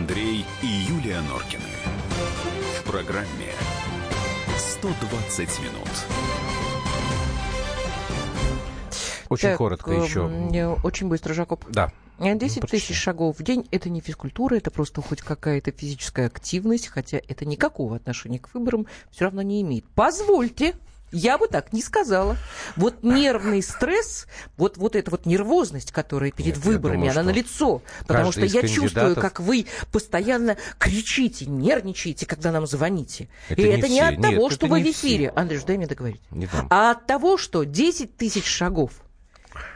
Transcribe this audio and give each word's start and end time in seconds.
Андрей 0.00 0.44
и 0.62 0.66
Юлия 0.66 1.22
Норкины. 1.22 1.62
В 2.78 2.90
программе 2.90 3.50
120 4.58 5.38
минут. 5.60 5.88
Очень 9.30 9.48
Так, 9.48 9.56
коротко 9.58 9.90
эм, 9.92 10.02
еще. 10.04 10.30
э, 10.54 10.76
Очень 10.84 11.08
быстро, 11.08 11.32
Жакоб. 11.32 11.64
Да. 11.70 11.90
Э, 12.18 12.34
10 12.34 12.60
Ну, 12.62 12.68
тысяч 12.68 12.94
шагов 12.94 13.38
в 13.38 13.42
день– 13.42 13.66
это 13.70 13.88
не 13.88 14.02
физкультура, 14.02 14.56
это 14.56 14.70
просто 14.70 15.00
хоть 15.00 15.22
какая-то 15.22 15.72
физическая 15.72 16.26
активность, 16.26 16.88
хотя 16.88 17.18
это 17.26 17.46
никакого 17.46 17.96
отношения 17.96 18.38
к 18.38 18.52
выборам 18.52 18.86
все 19.10 19.24
равно 19.24 19.40
не 19.40 19.62
имеет. 19.62 19.86
Позвольте, 19.94 20.76
я 21.12 21.38
бы 21.38 21.48
так 21.48 21.72
не 21.72 21.82
сказала. 21.82 22.36
Вот 22.76 23.02
нервный 23.02 23.62
стресс, 23.62 24.26
вот, 24.56 24.76
вот 24.76 24.96
эта 24.96 25.10
вот 25.10 25.26
нервозность, 25.26 25.92
которая 25.92 26.30
перед 26.30 26.56
Нет, 26.56 26.64
выборами, 26.64 27.08
думаю, 27.08 27.12
она 27.12 27.22
что 27.22 27.22
налицо. 27.32 27.82
Потому 28.06 28.32
что 28.32 28.40
я 28.44 28.62
чувствую, 28.62 28.90
кандидатов- 28.90 29.22
как 29.22 29.40
вы 29.40 29.66
постоянно 29.92 30.56
кричите, 30.78 31.46
нервничаете, 31.46 32.26
когда 32.26 32.52
нам 32.52 32.66
звоните. 32.66 33.28
Это 33.48 33.60
И 33.62 33.64
не 33.64 33.70
это 33.78 33.88
не 33.88 34.00
все. 34.00 34.08
от 34.08 34.22
того, 34.22 34.42
Нет, 34.44 34.52
что 34.52 34.66
вы 34.66 34.80
в 34.80 34.84
не 34.84 34.90
эфире. 34.90 35.30
все. 35.30 35.38
Андрюш, 35.40 35.62
дай 35.64 35.76
мне 35.76 35.86
договорить. 35.86 36.20
Не. 36.30 36.48
А 36.70 36.90
от 36.92 37.06
того, 37.06 37.36
что 37.38 37.64
10 37.64 38.16
тысяч 38.16 38.46
шагов 38.46 38.90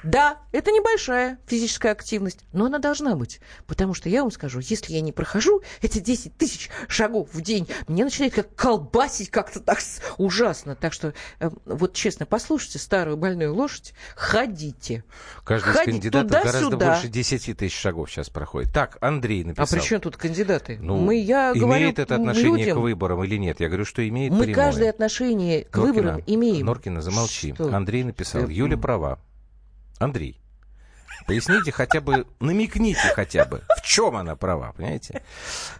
да, 0.03 0.39
это 0.53 0.71
небольшая 0.71 1.39
физическая 1.47 1.93
активность, 1.93 2.41
но 2.53 2.67
она 2.67 2.79
должна 2.79 3.15
быть. 3.17 3.41
Потому 3.67 3.95
что 3.95 4.09
я 4.09 4.23
вам 4.23 4.31
скажу, 4.31 4.61
если 4.61 4.93
я 4.93 5.01
не 5.01 5.13
прохожу 5.13 5.63
эти 5.83 5.99
10 5.99 6.37
тысяч 6.37 6.71
шагов 6.89 7.29
в 7.33 7.41
день, 7.41 7.69
мне 7.89 8.05
начинает 8.05 8.35
как 8.35 8.55
колбасить 8.55 9.31
как-то 9.31 9.61
так 9.61 9.79
ужасно. 10.19 10.75
Так 10.77 10.93
что, 10.93 11.15
э, 11.39 11.51
вот 11.65 11.95
честно, 11.95 12.27
послушайте 12.27 12.79
старую 12.79 13.17
больную 13.17 13.55
лошадь, 13.55 13.95
ходите. 14.17 15.05
Каждый 15.45 15.71
из 15.71 15.77
Ходить 15.77 15.93
кандидатов 15.95 16.31
гораздо 16.31 16.61
туда-сюда. 16.71 16.87
больше 16.95 17.09
10 17.09 17.57
тысяч 17.57 17.79
шагов 17.79 18.11
сейчас 18.11 18.29
проходит. 18.31 18.73
Так, 18.73 18.99
Андрей 19.01 19.43
А 19.45 19.49
написал. 19.49 19.79
при 19.79 19.85
чем 19.85 20.01
тут 20.01 20.17
кандидаты? 20.17 20.79
Ну, 20.81 20.97
Мы, 20.99 21.17
я 21.17 21.53
говорю 21.55 21.83
имеет 21.85 21.99
это 21.99 22.15
отношение 22.15 22.65
людям, 22.65 22.79
к 22.79 22.81
выборам 22.81 23.25
или 23.25 23.37
нет? 23.37 23.61
Я 23.61 23.69
говорю, 23.69 23.85
что 23.85 24.07
имеет 24.09 24.33
мы 24.33 24.45
прямое. 24.45 24.55
каждое 24.55 24.91
отношение 24.91 25.65
к 25.65 25.77
Норкина, 25.77 25.95
выборам 25.95 26.23
имеем. 26.27 26.67
Норкина, 26.67 27.03
замолчи. 27.03 27.55
Что? 27.55 27.75
Андрей 27.75 28.05
написал. 28.05 28.43
Что? 28.43 28.51
Юля 28.51 28.77
права. 28.77 29.19
Андрей, 30.01 30.41
поясните 31.27 31.71
хотя 31.73 32.01
бы, 32.01 32.27
намекните 32.41 33.13
хотя 33.15 33.45
бы, 33.45 33.63
в 33.77 33.83
чем 33.83 34.17
она 34.17 34.35
права, 34.35 34.73
понимаете? 34.73 35.23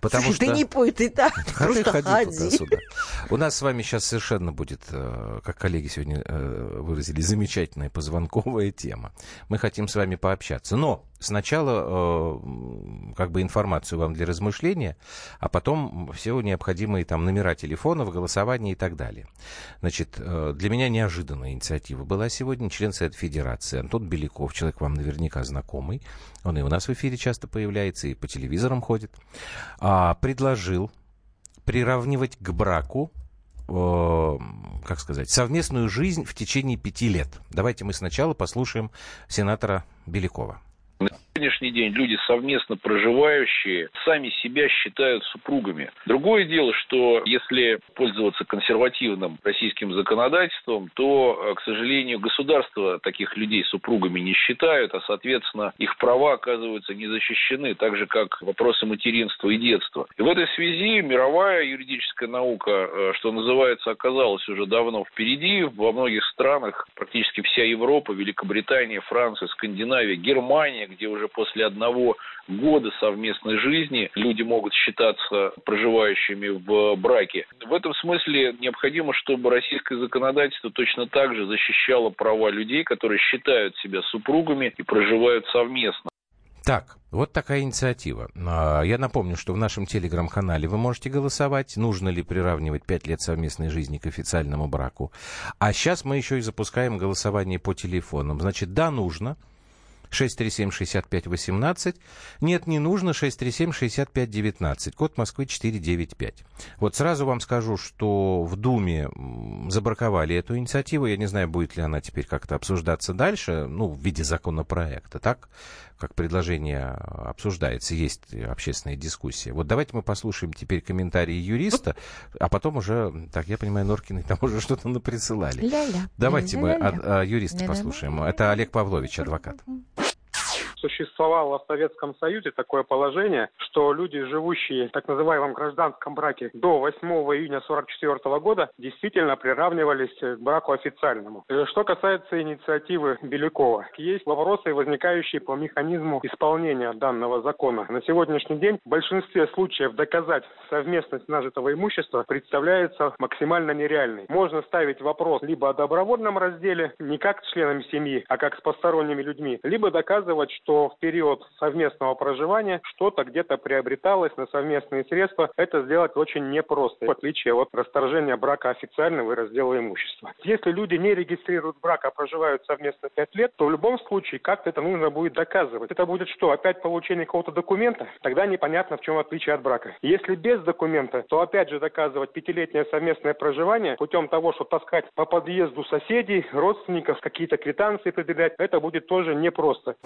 Потому 0.03 0.25
Слушай, 0.25 0.37
что... 0.37 0.47
ты 0.47 0.53
не 0.53 0.65
пой, 0.67 0.93
ты 0.93 1.09
так, 1.09 1.33
Ходи, 1.55 1.83
просто 1.83 1.91
ходи 1.91 2.09
ходи. 2.09 2.37
туда-сюда. 2.37 2.77
У 3.31 3.37
нас 3.39 3.57
с 3.57 3.63
вами 3.63 3.81
сейчас 3.83 4.05
совершенно 4.05 4.53
будет, 4.53 4.83
э, 4.91 5.41
как 5.43 5.57
коллеги 5.57 5.89
сегодня 5.89 6.23
э, 6.23 6.81
выразили, 6.83 7.23
замечательная 7.23 7.89
позвонковая 7.89 8.71
тема. 8.73 9.13
Мы 9.49 9.57
хотим 9.57 9.89
с 9.89 9.95
вами 9.95 10.17
пообщаться. 10.17 10.77
Но 10.77 11.07
сначала 11.21 12.41
э, 12.43 13.15
как 13.17 13.31
бы 13.31 13.43
информацию 13.43 13.99
вам 13.99 14.15
для 14.15 14.27
размышления, 14.27 14.97
а 15.39 15.49
потом 15.49 16.11
все 16.13 16.41
необходимые 16.41 17.05
там 17.05 17.25
номера 17.25 17.55
телефонов, 17.55 18.11
голосования 18.11 18.73
и 18.73 18.75
так 18.75 18.97
далее. 18.97 19.27
Значит, 19.81 20.17
э, 20.19 20.55
для 20.57 20.71
меня 20.71 20.89
неожиданная 20.89 21.53
инициатива 21.53 22.05
была 22.05 22.29
сегодня. 22.29 22.69
Член 22.71 22.93
Совета 22.93 23.17
Федерации 23.17 23.79
Антон 23.79 24.09
Беляков, 24.09 24.53
человек 24.53 24.81
вам 24.81 24.95
наверняка 24.95 25.45
знакомый. 25.45 26.03
Он 26.43 26.59
и 26.59 26.63
у 26.63 26.69
нас 26.69 26.89
в 26.89 26.93
эфире 26.93 27.17
часто 27.17 27.47
появляется, 27.47 28.09
и 28.09 28.15
по 28.15 28.27
телевизорам 28.27 28.81
ходит. 28.81 29.15
а, 29.79 30.15
предложил 30.15 30.91
приравнивать 31.65 32.37
к 32.39 32.51
браку, 32.51 33.13
э, 33.69 34.39
как 34.85 35.01
сказать, 35.01 35.31
совместную 35.31 35.89
жизнь 35.89 36.25
в 36.25 36.35
течение 36.35 36.77
пяти 36.77 37.09
лет. 37.09 37.29
Давайте 37.51 37.85
мы 37.85 37.93
сначала 37.93 38.35
послушаем 38.35 38.91
сенатора 39.29 39.85
Белякова. 40.07 40.61
На 41.01 41.09
сегодняшний 41.35 41.71
день 41.71 41.95
люди, 41.95 42.19
совместно 42.27 42.77
проживающие, 42.77 43.89
сами 44.05 44.29
себя 44.43 44.69
считают 44.69 45.25
супругами. 45.25 45.91
Другое 46.05 46.45
дело, 46.45 46.75
что 46.75 47.23
если 47.25 47.79
пользоваться 47.95 48.45
консервативным 48.45 49.39
российским 49.43 49.95
законодательством, 49.95 50.91
то, 50.93 51.41
э, 51.43 51.55
к 51.55 51.63
сожалению, 51.63 52.19
государство 52.21 52.99
таких 52.99 53.35
людей 53.39 53.65
супругами 53.65 54.21
не 54.21 54.35
считают, 54.35 54.95
а, 54.95 55.01
соответственно, 55.07 55.73
их 55.79 55.97
права 55.97 56.35
оказываются 56.35 56.95
не 56.95 57.07
защищены, 57.07 57.75
так 57.75 57.97
же, 57.97 58.07
как 58.07 58.43
вопросы 58.43 58.85
материнства 58.85 59.49
и 59.49 59.57
детства. 59.57 60.07
И 60.19 60.23
в 60.23 60.29
этой 60.29 60.49
связи 60.49 61.01
мировая 61.01 61.63
юридическая 61.65 62.29
наука, 62.29 62.71
э, 62.71 63.13
что 63.15 63.33
называется, 63.33 63.91
оказалась 63.91 64.47
уже 64.51 64.67
давно 64.67 65.07
впереди. 65.07 65.63
Во 65.63 65.93
многих 65.93 66.25
странах 66.27 66.87
практически 66.95 67.41
вся 67.41 67.65
Европа, 67.65 68.13
Великобритания, 68.13 69.01
Франция, 69.01 69.49
Скандинавия, 69.49 70.17
Германия, 70.17 70.90
где 70.91 71.07
уже 71.07 71.29
после 71.29 71.67
одного 71.67 72.17
года 72.49 72.91
совместной 73.01 73.59
жизни 73.59 74.11
люди 74.15 74.43
могут 74.43 74.73
считаться 74.75 75.53
проживающими 75.65 76.49
в 76.49 76.97
браке. 76.97 77.47
В 77.67 77.73
этом 77.73 77.95
смысле 77.95 78.55
необходимо, 78.61 79.13
чтобы 79.15 79.51
российское 79.51 79.99
законодательство 79.99 80.71
точно 80.71 81.07
так 81.07 81.35
же 81.35 81.47
защищало 81.47 82.11
права 82.11 82.51
людей, 82.51 82.85
которые 82.85 83.19
считают 83.19 83.77
себя 83.79 84.03
супругами 84.03 84.73
и 84.77 84.83
проживают 84.83 85.47
совместно. 85.53 86.11
Так, 86.65 86.99
вот 87.11 87.33
такая 87.33 87.63
инициатива. 87.63 88.31
А, 88.37 88.83
Я 88.83 88.99
напомню, 88.99 89.37
что 89.37 89.53
в 89.53 89.57
нашем 89.57 89.87
телеграм-канале 89.87 90.69
вы 90.69 90.77
можете 90.77 91.11
голосовать, 91.11 91.77
нужно 91.77 92.11
ли 92.11 92.23
приравнивать 92.23 92.85
5 92.85 93.07
лет 93.07 93.21
совместной 93.21 93.71
жизни 93.71 93.99
к 93.99 94.07
официальному 94.07 94.69
браку. 94.69 95.11
А 95.59 95.73
сейчас 95.73 96.05
мы 96.05 96.17
еще 96.17 96.39
и 96.39 96.43
запускаем 96.43 96.99
голосование 96.99 97.59
по 97.59 97.75
телефонам. 97.75 98.41
Значит, 98.41 98.75
да, 98.75 98.91
нужно. 98.91 99.37
637-65-18. 100.11 101.97
Нет, 102.41 102.67
не 102.67 102.79
нужно. 102.79 103.11
637-65-19. 103.11 104.93
Код 104.93 105.17
Москвы 105.17 105.47
495. 105.47 106.45
Вот 106.79 106.95
сразу 106.95 107.27
вам 107.27 107.41
скажу, 107.41 107.77
что 107.77 108.45
в 108.45 108.57
Думе 108.57 109.09
забраковали 109.69 110.37
эту 110.37 110.57
инициативу. 110.57 111.07
Я 111.07 111.17
не 111.17 111.27
знаю, 111.27 111.49
будет 111.49 111.77
ли 111.77 111.83
она 111.83 112.01
теперь 112.01 112.27
как-то 112.27 112.55
обсуждаться 112.55 113.15
дальше, 113.15 113.67
ну, 113.67 113.89
в 113.89 114.01
виде 114.01 114.25
законопроекта. 114.25 115.19
Так, 115.19 115.49
как 116.01 116.15
предложение 116.15 116.87
обсуждается, 116.87 117.95
есть 117.95 118.33
общественная 118.35 118.97
дискуссия. 118.97 119.53
Вот 119.53 119.67
давайте 119.67 119.95
мы 119.95 120.03
послушаем 120.03 120.53
теперь 120.53 120.81
комментарии 120.81 121.35
юриста, 121.35 121.95
а 122.41 122.49
потом 122.49 122.79
уже, 122.79 123.29
так, 123.33 123.47
я 123.49 123.59
понимаю, 123.59 123.87
Норкины 123.87 124.23
там 124.23 124.39
уже 124.43 124.61
что-то 124.61 124.89
наприсылали. 124.89 125.61
Ля-ля. 125.61 126.09
Давайте 126.17 126.57
мы 126.57 126.69
Ля-ля-ля. 126.71 126.89
от- 126.89 127.05
а, 127.05 127.23
юриста 127.23 127.65
послушаем. 127.67 128.23
Это 128.23 128.51
Олег 128.51 128.71
Павлович, 128.71 129.19
адвокат. 129.21 129.59
Существовало 130.81 131.59
в 131.59 131.67
Советском 131.67 132.15
Союзе 132.17 132.51
такое 132.51 132.83
положение, 132.83 133.49
что 133.59 133.93
люди, 133.93 134.23
живущие 134.25 134.89
в 134.89 134.93
так 134.93 135.07
называемом 135.09 135.53
гражданском 135.53 136.15
браке 136.15 136.51
до 136.55 136.79
8 136.79 136.99
июня 137.01 137.59
1944 137.59 138.41
года, 138.41 138.71
действительно 138.79 139.37
приравнивались 139.37 140.17
к 140.21 140.37
браку 140.41 140.73
официальному. 140.73 141.45
Э, 141.49 141.65
Что 141.67 141.85
касается 141.85 142.41
инициативы 142.41 143.19
Белякова, 143.23 143.87
есть 143.97 144.27
вопросы, 144.27 144.75
возникающие 144.75 145.41
по 145.41 145.55
механизму 145.55 146.21
исполнения 146.23 146.93
данного 146.93 147.43
закона. 147.43 147.87
На 147.89 148.03
сегодняшний 148.03 148.57
день 148.57 148.79
в 148.85 148.89
большинстве 148.89 149.47
случаев 149.49 149.95
доказать 149.95 150.45
совместность 150.69 151.29
нажитого 151.29 151.73
имущества 151.73 152.25
представляется 152.27 153.15
максимально 153.19 153.73
нереальной. 153.73 154.27
Можно 154.29 154.63
ставить 154.63 155.01
вопрос 155.01 155.43
либо 155.43 155.71
о 155.71 155.75
добровольном 155.75 156.39
разделе, 156.39 156.95
не 156.99 157.19
как 157.19 157.45
с 157.45 157.53
членами 157.53 157.83
семьи, 157.91 158.25
а 158.29 158.37
как 158.37 158.57
с 158.57 158.61
посторонними 158.61 159.23
людьми, 159.23 159.59
либо 159.63 159.91
доказывать, 159.91 160.51
что 160.51 160.70
в 160.71 160.99
период 161.01 161.47
совместного 161.59 162.15
проживания 162.15 162.81
что-то 162.85 163.25
где-то 163.25 163.57
приобреталось 163.57 164.37
на 164.37 164.47
совместные 164.47 165.05
средства. 165.05 165.51
Это 165.57 165.83
сделать 165.83 166.17
очень 166.17 166.51
непросто, 166.51 167.07
в 167.07 167.11
отличие 167.11 167.55
от 167.55 167.69
расторжения 167.73 168.37
брака 168.37 168.71
официального 168.71 169.33
и 169.33 169.35
раздела 169.35 169.79
имущества. 169.79 170.33
Если 170.45 170.71
люди 170.71 170.95
не 170.95 171.15
регистрируют 171.15 171.77
брак, 171.81 172.05
а 172.05 172.11
проживают 172.11 172.65
совместно 172.67 173.09
5 173.15 173.35
лет, 173.35 173.53
то 173.57 173.67
в 173.67 173.71
любом 173.71 173.99
случае 174.01 174.39
как-то 174.39 174.71
это 174.71 174.81
нужно 174.81 175.11
будет 175.11 175.35
доказывать. 175.35 175.91
Это 175.91 176.07
будет 176.07 176.29
что, 176.29 176.51
опять 176.51 176.83
получение 176.83 177.27
какого-то 177.27 177.53
документа? 177.53 178.07
Тогда 178.23 178.47
непонятно, 178.47 178.97
в 178.97 179.01
чем 179.01 179.19
отличие 179.19 179.55
от 179.55 179.63
брака. 179.63 179.97
Если 180.03 180.35
без 180.35 180.61
документа, 180.63 181.25
то 181.29 181.41
опять 181.41 181.71
же 181.71 181.81
доказывать 181.81 182.33
пятилетнее 182.33 182.85
совместное 182.87 183.35
проживание 183.35 183.97
путем 183.97 184.29
того, 184.29 184.53
что 184.53 184.65
таскать 184.65 185.07
по 185.15 185.25
подъезду 185.25 185.85
соседей, 185.85 186.47
родственников, 186.53 187.21
какие-то 187.21 187.57
квитанции 187.57 188.11
предъявлять, 188.11 188.55
это 188.59 188.81
будет 188.81 189.07
тоже 189.07 189.35
непросто. 189.35 189.97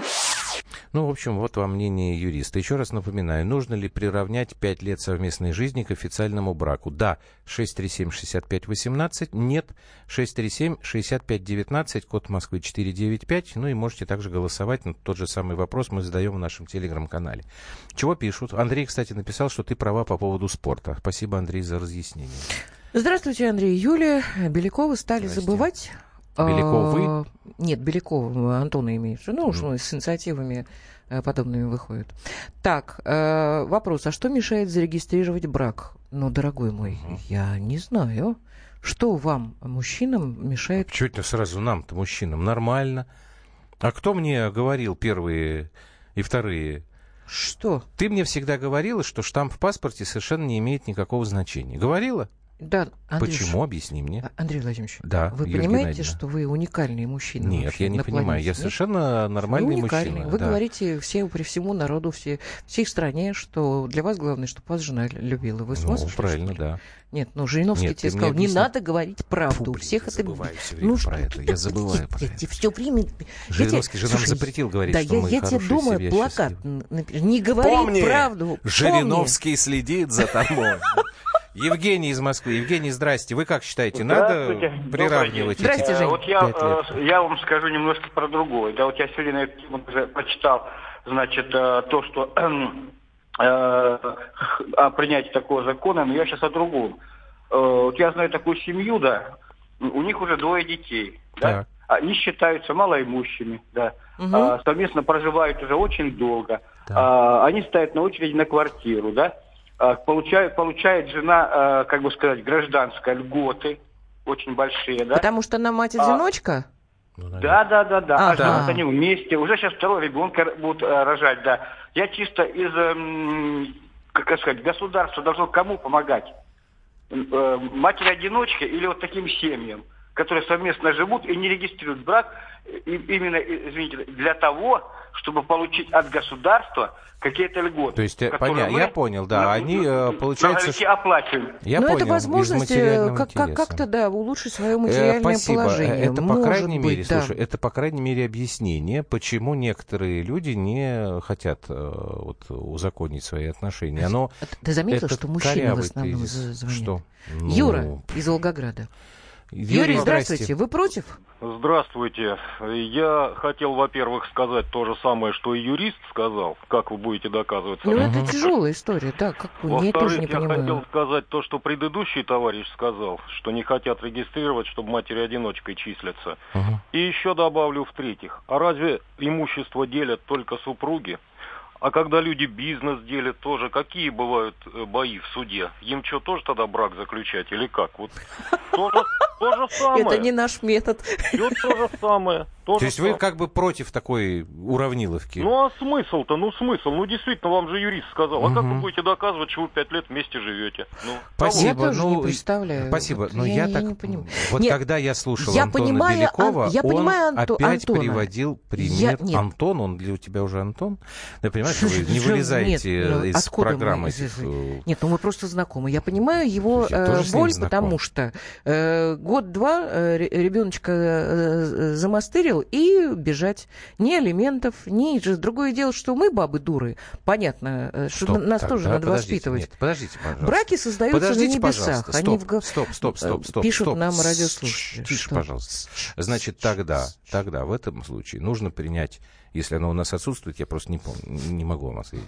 Ну, 0.93 1.07
в 1.07 1.11
общем, 1.11 1.39
вот 1.39 1.57
вам 1.57 1.75
мнение 1.75 2.21
юриста. 2.21 2.59
Еще 2.59 2.77
раз 2.77 2.93
напоминаю, 2.93 3.47
нужно 3.47 3.75
ли 3.75 3.89
приравнять 3.89 4.55
5 4.57 4.83
лет 4.83 5.01
совместной 5.01 5.53
жизни 5.53 5.83
к 5.83 5.91
официальному 5.91 6.55
браку? 6.55 6.91
Да, 6.91 7.19
637-6518, 7.47 9.31
нет, 9.33 9.71
637-6519, 10.09 12.07
код 12.07 12.29
Москвы 12.29 12.61
495. 12.61 13.57
Ну 13.57 13.69
и 13.69 13.75
можете 13.75 14.07
также 14.07 14.31
голосовать 14.31 14.85
на 14.85 14.95
тот 14.95 15.17
же 15.17 15.27
самый 15.27 15.57
вопрос 15.57 15.91
мы 15.91 16.03
задаем 16.03 16.33
в 16.33 16.39
нашем 16.39 16.67
телеграм-канале. 16.67 17.45
Чего 17.95 18.15
пишут? 18.15 18.55
Андрей, 18.55 18.87
кстати, 18.87 19.13
написал, 19.13 19.49
что 19.49 19.63
ты 19.63 19.75
права 19.75 20.05
по 20.05 20.17
поводу 20.19 20.49
спорта. 20.49 20.97
Спасибо, 21.01 21.39
Андрей, 21.39 21.63
за 21.63 21.79
разъяснение. 21.79 22.31
Здравствуйте, 22.93 23.51
Андрей 23.51 23.75
и 23.75 23.79
Юлия. 23.79 24.23
Беляковы 24.51 24.97
стали 24.97 25.27
Здрасте. 25.27 25.41
забывать 25.41 25.91
Белякова 26.37 26.91
вы? 26.91 27.05
А, 27.07 27.25
Нет, 27.59 27.81
Белякова, 27.81 28.59
Антона 28.59 28.97
имеется. 28.97 29.33
Ну, 29.33 29.47
уж 29.47 29.63
он 29.63 29.79
с 29.79 29.95
инициативами 29.95 30.67
э, 31.09 31.23
подобными 31.23 31.65
выходит. 31.65 32.09
Так, 32.63 33.01
э, 33.05 33.65
вопрос. 33.65 34.07
А 34.07 34.13
что 34.13 34.29
мешает 34.29 34.71
зарегистрировать 34.71 35.47
брак? 35.47 35.93
Ну, 36.11 36.31
дорогой 36.31 36.73
мой, 36.73 36.99
я 37.29 37.59
не 37.59 37.79
знаю. 37.79 38.37
Что 38.81 39.17
вам, 39.17 39.57
мужчинам, 39.63 40.49
мешает... 40.49 40.91
Чего 40.91 41.07
это 41.07 41.23
сразу 41.23 41.61
нам-то, 41.61 41.95
мужчинам? 41.95 42.45
Нормально. 42.45 43.07
А 43.79 43.93
кто 43.93 44.13
мне 44.13 44.51
говорил 44.51 44.95
первые 44.95 45.71
и 46.15 46.23
вторые? 46.23 46.85
Что? 47.27 47.83
Ты 47.97 48.11
мне 48.11 48.25
всегда 48.25 48.59
говорила, 48.59 49.03
что 49.03 49.23
штамп 49.23 49.53
в 49.53 49.59
паспорте 49.59 50.05
совершенно 50.05 50.45
не 50.45 50.59
имеет 50.59 50.87
никакого 50.87 51.25
значения. 51.25 51.79
Говорила? 51.79 52.29
Да, 52.61 52.89
Андрюш, 53.09 53.39
Почему? 53.41 53.63
Объясни 53.65 54.01
мне. 54.01 54.23
А- 54.23 54.41
Андрей 54.41 54.61
Владимирович, 54.61 54.99
Да, 55.03 55.31
вы 55.31 55.47
Юлия 55.49 55.59
понимаете, 55.63 55.85
Геннадьевна. 56.03 56.19
что 56.19 56.27
вы 56.29 56.47
уникальный 56.47 57.05
мужчина? 57.07 57.49
Нет, 57.49 57.65
вообще 57.65 57.85
я 57.85 57.91
не 57.91 58.01
понимаю. 58.01 58.25
планете? 58.27 58.47
Я 58.47 58.51
Нет? 58.51 58.57
совершенно 58.59 59.29
нормальный 59.29 59.67
Вы 59.75 59.75
уникальный. 59.83 60.11
мужчина. 60.13 60.29
Вы 60.31 60.39
да. 60.39 60.47
говорите 60.47 61.01
все, 61.01 61.27
при 61.27 61.43
всему 61.43 61.73
народу, 61.73 62.13
все, 62.13 62.39
всей 62.67 62.87
стране, 62.87 63.33
что 63.35 63.89
для 63.89 64.03
вас 64.05 64.17
главное, 64.19 64.47
чтобы 64.47 64.65
вас 64.69 64.81
жена 64.83 65.09
любила. 65.09 65.65
Вы 65.65 65.75
Ну, 65.83 66.09
правильно, 66.17 66.53
что 66.55 66.63
ли? 66.63 66.71
да. 66.71 66.81
Нет, 67.11 67.29
ну 67.35 67.47
Жириновский 67.47 67.89
Нет, 67.89 67.97
тебе 67.99 68.11
сказал, 68.11 68.31
не 68.31 68.37
объясни. 68.39 68.55
надо 68.57 68.81
говорить 68.81 69.25
правду. 69.27 69.65
Фу, 69.67 69.73
блин, 69.73 69.83
всех 69.85 70.03
я 70.03 70.09
это... 70.09 70.17
забываю 70.17 70.57
всё 70.57 70.77
время 70.77 70.97
про 70.97 71.19
это. 71.21 71.43
Я 71.43 71.57
забываю 71.57 72.09
про 72.09 72.25
это. 72.25 72.47
все 72.49 72.71
время... 72.71 73.05
Жириновский 73.51 73.99
же 73.99 74.09
нам 74.09 74.27
запретил 74.27 74.69
говорить, 74.69 74.95
да, 74.95 75.03
что 75.03 75.15
я, 75.15 75.21
мы 75.21 75.31
я 75.31 75.41
тебе 75.41 75.61
думаю, 75.61 76.11
плакат 76.11 76.55
Не 76.65 77.41
говори 77.41 78.03
правду. 78.03 78.59
Жириновский 78.65 79.57
следит 79.57 80.11
за 80.13 80.27
тобой. 80.27 80.79
Евгений 81.55 82.11
из 82.11 82.21
Москвы. 82.21 82.55
Евгений, 82.55 82.91
здрасте. 82.91 83.35
Вы 83.35 83.45
как 83.45 83.63
считаете, 83.63 84.05
надо 84.05 84.57
приравнивать. 84.91 85.59
Здрасте, 85.59 85.85
эти... 85.85 85.93
Э, 85.93 85.97
Жень. 85.97 86.09
Вот 86.09 86.25
я, 86.25 86.53
э, 86.53 87.05
я 87.05 87.23
вам 87.23 87.39
скажу 87.39 87.69
немножко 87.69 88.11
про 88.11 88.29
другое. 88.29 88.73
Да, 88.73 88.87
вот 88.87 88.99
я 88.99 89.09
сегодня 89.09 89.33
на 89.33 89.43
эту 89.45 89.61
тему 89.61 89.81
уже 89.87 90.07
прочитал, 90.09 90.69
значит, 91.07 91.47
э, 91.55 91.83
то, 91.89 92.03
что 92.03 92.33
э, 93.39 93.99
о 94.77 94.91
принятии 94.91 95.31
такого 95.31 95.63
закона, 95.63 96.05
но 96.05 96.15
я 96.15 96.27
сейчас 96.27 96.43
о 96.43 96.51
другом. 96.51 96.99
Вот 97.51 97.99
я 98.01 98.11
знаю 98.13 98.31
такую 98.31 98.57
семью, 98.57 98.99
да, 98.99 99.37
у 99.79 100.03
них 100.03 100.21
уже 100.21 100.37
двое 100.37 100.65
детей, 100.65 101.21
да, 101.37 101.59
Так. 101.59 101.67
они 101.87 102.15
считаются 102.15 102.75
малоимущими, 102.75 103.63
да, 103.73 103.93
Мгм. 104.19 104.35
А, 104.35 104.61
совместно 104.65 105.03
проживают 105.03 105.63
уже 105.63 105.75
очень 105.75 106.17
долго, 106.17 106.61
Так. 106.87 106.97
А, 106.97 107.45
они 107.47 107.63
стоят 107.63 107.95
на 107.95 108.03
очереди 108.03 108.35
на 108.35 108.45
квартиру, 108.45 109.13
да, 109.13 109.35
получает, 109.79 110.57
получает 110.57 111.09
жена, 111.11 111.83
э, 111.83 111.85
как 111.89 112.03
бы 112.03 112.11
сказать, 112.13 112.45
гражданская 112.45 113.15
льготы, 113.15 113.79
очень 114.27 114.55
большие, 114.55 115.05
да. 115.05 115.17
Потому 115.17 115.43
что 115.43 115.57
она 115.57 115.73
мать-одиночка? 115.73 116.67
Ну, 117.17 117.25
наверное. 117.29 117.41
Да, 117.43 117.65
да, 117.65 117.85
да, 117.85 118.01
да. 118.01 118.17
А, 118.17 118.31
А, 118.31 118.37
живут 118.37 118.67
да. 118.67 118.67
они 118.69 118.83
вместе. 118.83 119.37
Уже 119.37 119.57
сейчас 119.57 119.73
второй 119.75 120.03
ребенка 120.03 120.47
будут 120.59 120.83
рожать, 120.83 121.43
да. 121.43 121.61
Я 121.95 122.09
чисто 122.09 122.43
из, 122.43 122.75
эм, 122.75 123.75
как 124.13 124.41
сказать, 124.41 124.63
государство 124.63 125.23
должно 125.23 125.47
кому 125.47 125.79
помогать? 125.79 126.25
Э, 127.11 127.59
Матери-одиночке 127.73 128.67
или 128.67 128.87
вот 128.87 129.01
таким 129.01 129.29
семьям, 129.29 129.85
которые 130.15 130.47
совместно 130.47 130.93
живут 130.93 131.25
и 131.27 131.37
не 131.37 131.49
регистрируют 131.49 132.05
брак, 132.05 132.27
и, 132.87 132.95
именно, 132.97 133.37
э, 133.37 133.69
извините, 133.71 134.05
для 134.07 134.35
того, 134.35 134.83
чтобы 135.15 135.43
получить 135.43 135.91
от 135.93 136.09
государства 136.11 136.95
какие-то 137.21 137.61
льготы. 137.61 137.97
То 137.97 138.03
есть, 138.03 138.21
э, 138.23 138.31
мы 138.39 138.79
я 138.79 138.89
понял, 138.89 139.27
да, 139.27 139.43
на- 139.43 139.53
они, 139.55 139.81
э, 139.85 140.13
получается, 140.13 140.67
налоги 140.69 140.85
оплачиваем. 140.85 141.57
Я 141.63 141.81
Но 141.81 141.87
понял, 141.87 141.99
это 142.01 142.07
возможность 142.07 142.71
э, 142.71 143.15
как, 143.17 143.33
как, 143.33 143.55
как-то, 143.55 143.87
да, 143.87 144.11
улучшить 144.11 144.53
свое 144.53 144.75
Э, 144.75 144.79
материальное 144.79 145.21
Спасибо. 145.21 145.63
положение. 145.63 146.05
Это, 146.05 146.15
по 146.17 146.23
Может 146.23 146.45
крайней 146.45 146.79
быть, 146.79 146.99
мере, 146.99 147.07
да. 147.09 147.21
слушай, 147.23 147.37
это, 147.41 147.57
по 147.59 147.71
крайней 147.71 148.03
мере, 148.03 148.25
объяснение, 148.27 149.03
почему 149.03 149.55
некоторые 149.55 150.23
люди 150.23 150.51
не 150.51 151.21
хотят 151.23 151.61
э, 151.69 151.93
вот, 151.95 152.45
узаконить 152.51 153.25
свои 153.25 153.47
отношения. 153.47 154.05
Оно, 154.07 154.31
А 154.43 154.45
Ты 154.63 154.73
заметил, 154.73 155.09
что 155.09 155.27
мужчины 155.27 155.75
в 155.75 155.79
основном 155.79 156.21
тезис. 156.21 156.31
звонят? 156.31 156.77
Что? 156.77 157.01
Ну, 157.41 157.49
Юра 157.49 158.03
из 158.15 158.29
Волгограда. 158.29 158.87
Юрий, 159.55 159.99
здравствуйте. 159.99 160.57
Вы 160.57 160.67
против? 160.67 161.05
Здравствуйте. 161.41 162.39
Я 162.61 163.35
хотел, 163.37 163.75
во-первых, 163.75 164.27
сказать 164.27 164.67
то 164.73 164.85
же 164.85 164.97
самое, 164.97 165.33
что 165.33 165.55
и 165.55 165.61
юрист 165.61 165.97
сказал. 166.11 166.59
Как 166.67 166.91
вы 166.91 166.97
будете 166.97 167.29
доказывать 167.29 167.85
Ну, 167.85 167.97
это 167.97 168.27
тяжелая 168.27 168.73
история, 168.73 169.13
да. 169.17 169.33
Как, 169.33 169.51
я 169.63 169.69
тоже 169.69 169.75
Во-вторых, 169.75 170.19
не 170.19 170.27
я 170.27 170.41
хотел 170.41 170.49
понимаю. 170.49 170.85
сказать 170.89 171.29
то, 171.29 171.43
что 171.43 171.61
предыдущий 171.61 172.25
товарищ 172.25 172.67
сказал, 172.73 173.21
что 173.29 173.53
не 173.53 173.63
хотят 173.63 174.03
регистрировать, 174.03 174.67
чтобы 174.67 174.91
матери-одиночкой 174.91 175.77
числятся. 175.77 176.37
Мгм. 176.55 176.81
И 176.93 176.99
еще 176.99 177.35
добавлю 177.35 177.85
в-третьих, 177.85 178.43
а 178.49 178.59
разве 178.59 179.01
имущество 179.19 179.87
делят 179.87 180.25
только 180.25 180.57
супруги? 180.59 181.19
А 181.81 181.91
когда 181.91 182.21
люди 182.21 182.47
бизнес 182.47 183.03
делят 183.03 183.39
тоже, 183.41 183.69
какие 183.69 184.09
бывают 184.09 184.57
э, 184.73 184.85
бои 184.87 185.19
в 185.19 185.27
суде? 185.35 185.71
Им 185.83 186.03
что, 186.03 186.19
тоже 186.19 186.43
тогда 186.43 186.67
брак 186.67 186.95
заключать 186.95 187.53
или 187.53 187.67
как? 187.67 187.99
Вот 187.99 188.11
то 188.71 188.91
же, 188.91 189.03
то 189.39 189.57
же 189.57 189.69
самое. 189.71 190.05
Это 190.05 190.19
не 190.19 190.33
наш 190.33 190.63
метод. 190.63 191.01
Всё 191.03 191.51
то 191.51 191.77
же 191.77 191.91
самое. 192.01 192.47
То, 192.65 192.79
То 192.79 192.85
есть 192.87 192.99
вы 192.99 193.09
самое. 193.09 193.19
как 193.19 193.37
бы 193.37 193.47
против 193.49 193.91
такой 193.93 194.47
уравниловки? 194.65 195.39
Ну 195.41 195.67
а 195.67 195.71
смысл-то, 195.79 196.37
ну 196.37 196.51
смысл, 196.53 196.91
ну 196.91 197.05
действительно, 197.07 197.51
вам 197.51 197.69
же 197.69 197.79
юрист 197.79 198.07
сказал, 198.11 198.45
а 198.45 198.49
как 198.55 198.65
Мгм. 198.65 198.77
вы 198.77 198.81
будете 198.81 199.03
доказывать, 199.03 199.51
что 199.51 199.63
вы 199.63 199.69
пять 199.69 199.93
лет 199.93 200.07
вместе 200.09 200.41
живете? 200.41 200.87
Ну, 201.05 201.13
Спасибо. 201.37 201.69
Я 201.69 201.75
тоже 201.75 202.01
не 202.05 202.15
ну, 202.15 202.23
представляю. 202.23 202.89
Спасибо. 202.89 203.19
Вот 203.21 203.33
Но 203.35 203.45
я- 203.45 203.55
я, 203.55 203.65
я 203.67 203.73
так... 203.75 203.83
не 203.85 203.95
понимаю. 203.95 204.27
Вот 204.51 204.61
Нет, 204.63 204.73
когда 204.73 204.97
я 204.97 205.15
слушал 205.15 205.53
я 205.53 205.65
Антона 205.65 205.85
понимаю, 205.85 206.17
Белякова, 206.19 206.65
Ан- 206.67 206.71
я 206.71 206.81
он 206.83 206.91
понимаю 206.91 207.35
Анто- 207.37 207.55
опять 207.55 207.81
Антона. 207.83 208.01
приводил 208.01 208.61
пример. 208.71 208.91
Я- 209.21 209.27
нет. 209.27 209.37
Антон, 209.37 209.81
он 209.81 209.97
для 209.99 210.15
у 210.15 210.17
тебя 210.17 210.43
уже 210.43 210.61
Антон? 210.61 210.99
Ты 211.43 211.51
понимаешь, 211.51 211.77
что 211.77 211.87
вы 211.89 211.99
не 211.99 212.19
Что- 212.19 212.31
вылезаете 212.31 212.97
нет, 212.99 213.11
ну, 213.11 213.25
из 213.25 213.51
мы 213.51 213.63
программы 213.63 214.09
этих... 214.09 214.39
э, 214.43 214.81
Нет, 214.87 214.99
ну 215.03 215.09
мы 215.09 215.19
просто 215.19 215.47
знакомы. 215.49 215.91
Я 215.91 216.01
понимаю 216.01 216.51
его 216.51 216.87
Я 216.89 216.97
э, 217.07 217.23
боль, 217.33 217.53
потому 217.61 217.99
что 217.99 218.33
э, 218.65 219.17
год-два 219.17 219.83
э, 219.87 220.17
ре- 220.17 220.29
ребеночка 220.31 220.93
э, 220.93 221.95
замастырил 221.95 222.54
и 222.63 223.15
бежать. 223.15 223.69
Ни 223.99 224.15
алиментов, 224.15 224.75
ни... 224.87 225.19
Другое 225.37 225.73
дело, 225.73 225.93
что 225.93 226.15
мы, 226.15 226.31
бабы, 226.31 226.59
дуры. 226.59 226.97
Понятно, 227.25 227.91
э, 227.93 228.09
что 228.09 228.25
Стоп, 228.27 228.39
на- 228.39 228.47
нас 228.47 228.61
так, 228.61 228.71
тоже 228.71 228.85
да, 228.85 228.91
надо 228.91 229.07
подождите, 229.07 229.35
воспитывать. 229.35 229.61
Нет, 229.63 229.71
подождите, 229.79 230.19
пожалуйста. 230.19 230.47
Браки 230.47 230.77
создаются 230.77 231.21
Подождите, 231.21 231.53
на 231.53 231.57
небесах. 231.67 231.87
пожалуйста. 231.87 232.19
Они 232.19 232.39
Стоп, 232.39 232.63
в 232.63 232.67
стоп, 232.67 232.89
стоп, 232.93 233.19
стоп, 233.19 233.47
стоп, 233.47 233.63
Пишут 233.63 233.87
стоп. 233.89 233.99
нам 233.99 234.21
радиослушатели. 234.21 235.05
Тише, 235.05 235.23
что- 235.25 235.35
пожалуйста. 235.35 235.89
Значит, 236.17 236.59
тогда, 236.59 237.07
тогда 237.31 237.65
в 237.65 237.73
этом 237.73 238.05
случае 238.05 238.41
нужно 238.43 238.71
принять, 238.71 239.21
если 239.53 239.77
оно 239.77 239.91
у 239.91 239.93
нас 239.93 240.13
отсутствует, 240.13 240.59
я 240.59 240.67
просто 240.67 240.91
не 240.91 240.99
помню, 240.99 241.23
не 241.27 241.65
могу 241.65 241.87
вам 241.87 241.99
ответить, 242.01 242.27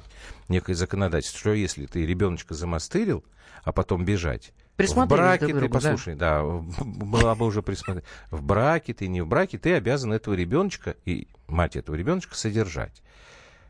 некое 0.48 0.74
законодательство, 0.74 1.38
что 1.40 1.52
если 1.54 1.86
ты 1.86 2.06
ребеночка 2.06 2.54
замастырил, 2.54 3.24
а 3.64 3.72
потом 3.72 4.04
бежать, 4.04 4.52
в 4.78 5.06
браке 5.06 5.46
ты, 5.46 5.52
другу, 5.52 5.68
да. 5.68 5.80
послушай, 5.80 6.14
да, 6.14 6.42
была 6.44 7.34
бы 7.34 7.46
уже 7.46 7.62
присмотр... 7.62 8.02
В 8.30 8.42
браке 8.42 8.94
ты, 8.94 9.08
не 9.08 9.20
в 9.20 9.26
браке, 9.26 9.58
ты 9.58 9.74
обязан 9.74 10.12
этого 10.12 10.34
ребеночка 10.34 10.96
и 11.04 11.28
мать 11.46 11.76
этого 11.76 11.94
ребеночка 11.94 12.34
содержать. 12.34 13.02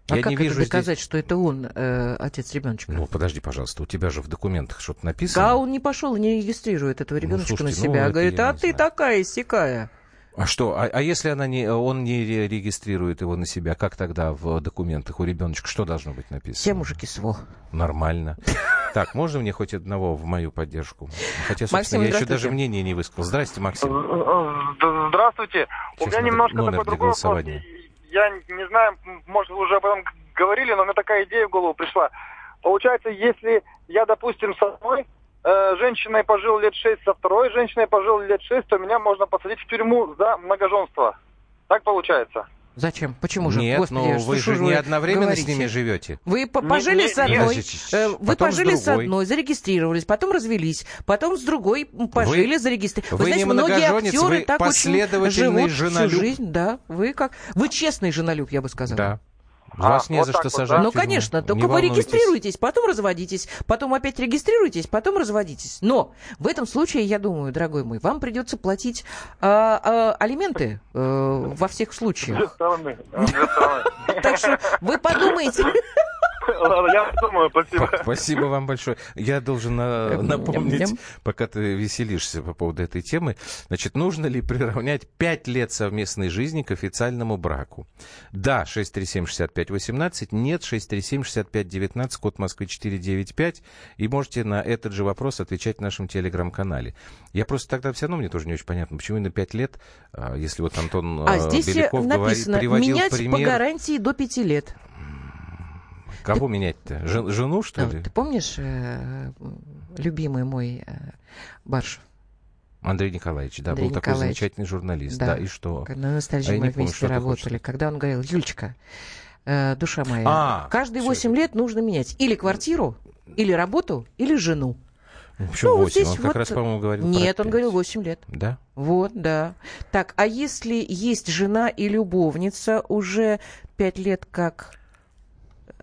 А 0.09 0.17
я 0.17 0.23
как 0.23 0.31
не 0.31 0.35
это 0.37 0.45
вижу 0.45 0.55
здесь- 0.57 0.69
доказать, 0.69 1.01
что 1.01 1.19
это 1.19 1.37
он, 1.37 1.67
э, 1.75 2.17
отец 2.21 2.55
ребеночка? 2.55 2.93
Ну, 2.93 3.07
подожди, 3.07 3.41
пожалуйста, 3.41 3.83
у 3.83 3.87
тебя 3.87 4.11
же 4.11 4.23
в 4.23 4.29
документах 4.29 4.81
что-то 4.81 5.05
написано. 5.05 5.51
а 5.51 5.57
он 5.57 5.73
не 5.73 5.81
пошел 5.81 6.15
и 6.15 6.21
не 6.21 6.41
регистрирует 6.41 7.01
этого 7.01 7.19
ребеночка 7.19 7.53
на 7.53 7.59
слушайте, 7.59 7.89
ну, 7.89 7.95
себя. 7.95 8.05
это 8.05 8.13
говорит, 8.13 8.41
а 8.41 8.53
ты 8.53 8.59
знаю. 8.59 8.77
такая 8.77 9.25
сякая. 9.25 9.91
А 10.37 10.47
что? 10.47 10.77
А, 10.79 10.85
а 10.93 11.01
если 11.01 11.31
она 11.31 11.47
не, 11.47 11.67
он 11.71 12.05
не 12.05 12.25
ре- 12.25 12.47
регистрирует 12.49 13.23
его 13.23 13.37
на 13.37 13.47
себя, 13.47 13.75
как 13.75 13.97
тогда 13.97 14.33
в 14.33 14.61
документах 14.61 15.19
у 15.19 15.25
ребеночка 15.25 15.67
что 15.69 15.85
должно 15.85 16.13
быть 16.13 16.31
написано? 16.31 16.55
Все 16.57 16.75
мужики 16.75 17.07
сво. 17.07 17.37
Нормально. 17.73 18.37
Так, 18.93 19.15
можно 19.15 19.41
мне 19.41 19.53
хоть 19.53 19.73
одного 19.75 20.15
в 20.15 20.25
мою 20.27 20.53
поддержку? 20.53 21.09
Хотя, 21.49 21.65
Максим, 21.65 21.79
собственно, 21.79 22.01
я 22.03 22.07
еще 22.09 22.17
здравствуйте. 22.19 22.43
даже 22.45 22.51
мнение 22.51 22.83
не 22.83 22.95
высказал. 22.95 23.25
Здрасте, 23.25 23.61
Максим. 23.61 23.89
Д- 23.91 25.09
Здравствуйте. 25.09 25.67
У 25.99 26.05
Сейчас 26.05 26.07
меня 26.07 26.17
надо 26.21 26.27
немножко 26.31 26.57
номер 26.57 26.71
такой 26.73 26.85
для 26.85 26.91
другой 26.93 27.09
вопрос. 27.09 27.45
Я 28.11 28.31
не 28.31 28.69
знаю, 28.69 28.97
может, 29.27 29.51
вы 29.51 29.59
уже 29.65 29.77
об 29.77 29.85
этом 29.87 30.05
говорили, 30.35 30.73
но 30.75 30.85
мне 30.85 30.95
такая 30.95 31.25
идея 31.25 31.47
в 31.47 31.51
голову 31.51 31.75
пришла. 31.75 32.11
Получается, 32.63 33.09
если 33.11 33.63
я, 33.89 34.05
допустим, 34.07 34.55
с 34.55 34.63
одной 34.63 35.07
э, 35.47 35.77
женщиной 35.79 36.25
пожил 36.25 36.59
лет 36.59 36.75
шесть, 36.75 37.03
со 37.05 37.15
второй 37.15 37.51
женщиной 37.53 37.87
пожил 37.87 38.19
лет 38.21 38.43
шесть, 38.43 38.67
то 38.69 38.79
меня 38.79 38.99
можно 38.99 39.27
посадить 39.27 39.61
в 39.61 39.67
тюрьму 39.69 40.15
за 40.19 40.37
многоженство. 40.39 41.17
Так 41.69 41.83
получается? 41.85 42.47
Зачем? 42.75 43.15
Почему 43.23 43.51
же? 43.51 43.59
Нет, 43.61 43.79
Господи, 43.79 44.07
но 44.13 44.19
что 44.19 44.29
вы 44.29 44.37
же 44.37 44.57
не 44.59 44.75
одновременно 44.75 45.23
говорите? 45.29 45.45
с 45.45 45.49
ними 45.49 45.65
живете. 45.65 46.21
Вы 46.27 46.47
пожили 46.47 47.05
не- 47.05 47.09
с 47.09 47.17
одной, 47.19 47.39
Подождите, 47.39 47.79
э, 47.93 48.09
вы 48.09 48.27
потом 48.27 48.53
с 48.53 48.57
пожили 48.57 48.75
с 48.75 48.83
другой. 48.85 49.05
одной, 49.05 49.25
зарегистрировались, 49.25 50.05
потом 50.05 50.33
развелись, 50.33 50.87
потом 51.07 51.39
с 51.39 51.43
другой 51.43 51.87
пожили, 52.13 52.57
зарегистрировались. 52.59 53.19
вы 53.19 53.25
знаете, 53.25 53.39
не 53.39 53.53
многие 53.53 53.83
актеры 53.83 54.39
вы 54.41 54.45
так 54.45 54.61
очень 54.61 55.07
живут 55.31 55.71
женолюб. 55.71 56.11
всю 56.11 56.21
жизнь, 56.21 56.53
да. 56.53 56.79
Вы 56.89 57.15
как? 57.15 57.33
Вы 57.55 57.71
честный 57.71 58.13
женолюб, 58.13 58.51
я 58.53 58.61
бы 58.61 58.69
сказала. 58.69 58.97
Да. 58.99 59.21
Вас 59.77 60.07
А, 60.09 60.13
не 60.13 60.19
вот 60.19 60.27
за 60.27 60.33
что 60.33 60.45
вот, 60.45 60.53
сажать. 60.53 60.79
да? 60.79 60.83
Ну, 60.83 60.93
конечно, 60.93 61.39
Не 61.39 61.43
только 61.43 61.67
вы 61.67 61.81
регистрируетесь, 61.83 62.57
потом 62.57 62.87
разводитесь, 62.87 63.49
потом 63.67 63.95
опять 63.95 64.19
регистрируетесь, 64.19 64.87
потом 64.87 65.19
разводитесь. 65.19 65.79
Но 65.81 66.13
в 66.39 66.47
этом 66.47 66.67
случае, 66.67 67.05
я 67.05 67.19
думаю, 67.19 67.53
дорогой 67.53 67.85
мой, 67.85 67.99
вам 67.99 68.21
придется 68.21 68.57
платить 68.57 69.05
а, 69.41 69.81
а, 69.83 70.17
алименты 70.19 70.81
э, 70.95 71.53
во 71.57 71.69
всех 71.69 71.93
случаях. 71.93 72.57
Так 74.23 74.39
что 74.39 74.59
вы 74.81 74.99
подумайте. 74.99 75.65
Ладно, 76.49 76.93
Я 76.93 77.13
думаю, 77.21 77.51
спасибо. 77.51 77.91
Спасибо 78.03 78.45
вам 78.45 78.67
большое. 78.67 78.97
Я 79.15 79.41
должен 79.41 79.77
на- 79.77 80.11
Ням-ням. 80.11 80.27
напомнить, 80.27 80.99
пока 81.23 81.47
ты 81.47 81.75
веселишься 81.75 82.43
по 82.43 82.55
поводу 82.55 82.83
этой 82.83 83.03
темы, 83.03 83.37
значит, 83.69 83.97
нужно 83.97 84.27
ли 84.27 84.41
приравнять 84.43 85.09
5 85.19 85.49
лет 85.49 85.73
совместной 85.73 86.29
жизни 86.29 86.63
к 86.63 86.71
официальному 86.71 87.37
браку? 87.37 87.87
Да, 88.33 88.65
637-6518, 88.65 90.29
нет, 90.33 90.63
637-6519, 90.63 92.19
код 92.21 92.39
Москвы 92.39 92.67
495, 92.67 93.63
и 93.97 94.09
можете 94.09 94.45
на 94.45 94.63
этот 94.63 94.93
же 94.93 95.05
вопрос 95.05 95.41
отвечать 95.41 95.79
в 95.79 95.81
нашем 95.81 96.09
телеграм-канале. 96.09 96.95
Я 97.33 97.45
просто 97.45 97.69
тогда 97.69 97.93
все 97.93 98.07
равно, 98.07 98.19
мне 98.19 98.29
тоже 98.29 98.47
не 98.47 98.55
очень 98.55 98.67
понятно, 98.67 98.97
почему 98.97 99.19
именно 99.19 99.31
5 99.31 99.55
лет, 99.55 99.79
а, 100.13 100.37
если 100.37 100.63
вот 100.63 100.77
Антон 100.79 101.27
А 101.29 101.37
э, 101.37 101.41
здесь 101.41 101.67
Беляков 101.67 102.07
говорит, 102.07 102.29
написано 102.29 102.59
приводил 102.59 102.95
менять 102.97 103.11
по 103.11 103.17
пример... 103.17 103.47
гарантии 103.47 103.99
до 103.99 104.13
пяти 104.13 104.43
лет. 104.43 104.75
Кого 106.23 106.49
менять-то? 106.49 107.07
Жен- 107.07 107.31
Жену, 107.31 107.63
что 107.63 107.83
А, 107.83 107.91
ли? 107.91 108.01
Ты 108.03 108.11
помнишь, 108.11 108.55
э, 108.59 109.31
любимый 109.97 110.45
мой 110.45 110.83
э, 110.87 110.93
Баршев? 111.65 112.01
Андрей 112.83 113.11
Николаевич, 113.11 113.59
да, 113.63 113.73
Андрей 113.73 113.89
был 113.89 113.95
такой 113.95 114.11
Николаевич. 114.13 114.39
замечательный 114.39 114.65
журналист. 114.67 115.19
Да. 115.19 115.27
Да, 115.27 115.39
и 115.39 115.47
что? 115.47 115.85
На 115.95 116.13
ностальгии 116.15 116.51
А 116.51 116.53
мы 116.53 116.59
помню, 116.71 116.73
вместе 116.75 117.07
работали, 117.07 117.59
когда 117.59 117.89
он 117.89 117.99
говорил, 117.99 118.21
Юлечка, 118.23 118.75
э, 119.45 119.75
душа 119.77 120.05
моя, 120.05 120.23
А, 120.27 120.69
каждые 120.71 121.01
всё 121.01 121.09
8 121.09 121.33
это. 121.33 121.41
лет 121.41 121.55
нужно 121.55 121.81
менять 121.81 122.15
или 122.19 122.35
квартиру, 122.37 122.97
или 123.37 123.53
работу, 123.53 124.07
или 124.19 124.37
жену. 124.37 124.77
Ну, 125.39 125.49
Почему 125.49 125.71
Ну, 125.73 125.77
вот 125.79 125.85
8? 125.87 125.93
здесь 126.01 126.09
Он 126.09 126.17
как 126.17 126.25
вот- 126.27 126.37
раз, 126.37 126.49
по-моему, 126.49 126.79
говорил 126.81 127.07
Нет, 127.09 127.41
он 127.41 127.51
говорил 127.51 127.71
8 127.71 128.03
лет. 128.03 128.21
Да? 128.29 128.57
Вот, 128.75 129.13
да. 129.15 129.55
Так, 129.91 130.15
а 130.17 130.25
если 130.27 130.83
есть 130.89 131.27
жена 131.29 131.69
и 131.69 131.89
любовница 131.89 132.83
уже 132.89 133.41
5 133.77 133.99
лет 133.99 134.27
как 134.31 134.75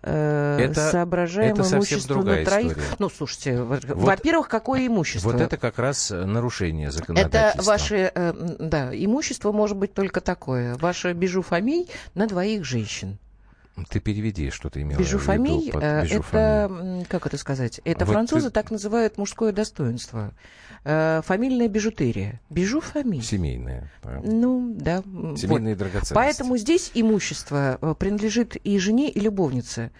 э, 0.04 0.58
Это- 0.60 0.90
соображаем 0.90 1.54
это 1.54 1.62
имущество 1.74 2.16
другая 2.16 2.44
на 2.44 2.50
троих? 2.50 2.72
история. 2.72 2.86
Ну, 2.98 3.08
слушайте, 3.08 3.62
во- 3.62 3.78
во-первых, 3.82 4.48
какое 4.48 4.86
имущество? 4.86 5.30
Вот 5.32 5.40
это 5.40 5.56
как 5.56 5.78
раз 5.78 6.10
э, 6.10 6.24
нарушение 6.24 6.88
Это 6.88 6.98
законодательства. 6.98 7.62
ваше, 7.62 8.12
э, 8.14 8.56
да, 8.58 8.90
имущество 8.92 9.52
может 9.52 9.76
быть 9.76 9.94
только 9.94 10.20
такое. 10.20 10.76
Ваше 10.76 11.12
бижу 11.12 11.42
фамиль 11.42 11.88
на 12.14 12.26
двоих 12.26 12.64
женщин. 12.64 13.18
Ты 13.88 13.98
переведи, 13.98 14.50
что 14.50 14.70
ты 14.70 14.82
имела 14.82 14.98
Бижу 15.00 15.18
в 15.18 15.26
виду 15.28 15.72
под 15.72 15.82
э, 15.82 16.02
бижу 16.02 16.14
это, 16.20 16.22
фамиль. 16.68 17.06
как 17.06 17.26
это 17.26 17.36
сказать, 17.36 17.80
это 17.84 18.04
Вот 18.04 18.12
французы 18.12 18.48
ты- 18.48 18.52
так 18.54 18.70
называют 18.70 19.18
мужское 19.18 19.52
достоинство. 19.52 20.32
Э, 20.84 21.22
Фамильная 21.24 21.66
бижутерия. 21.66 22.40
Бижу 22.50 22.80
фамиль. 22.80 23.22
Семейное. 23.22 23.90
да. 24.04 24.20
Ну, 24.22 24.74
да. 24.78 24.96
м, 25.04 25.30
вот. 25.30 25.40
Семейные 25.40 25.74
драгоценности. 25.74 26.14
Поэтому 26.14 26.56
здесь 26.56 26.92
имущество 26.94 27.78
э, 27.80 27.94
принадлежит 27.98 28.54
и 28.56 28.78
жене, 28.78 29.10
и 29.10 29.18
любовнице. 29.18 29.90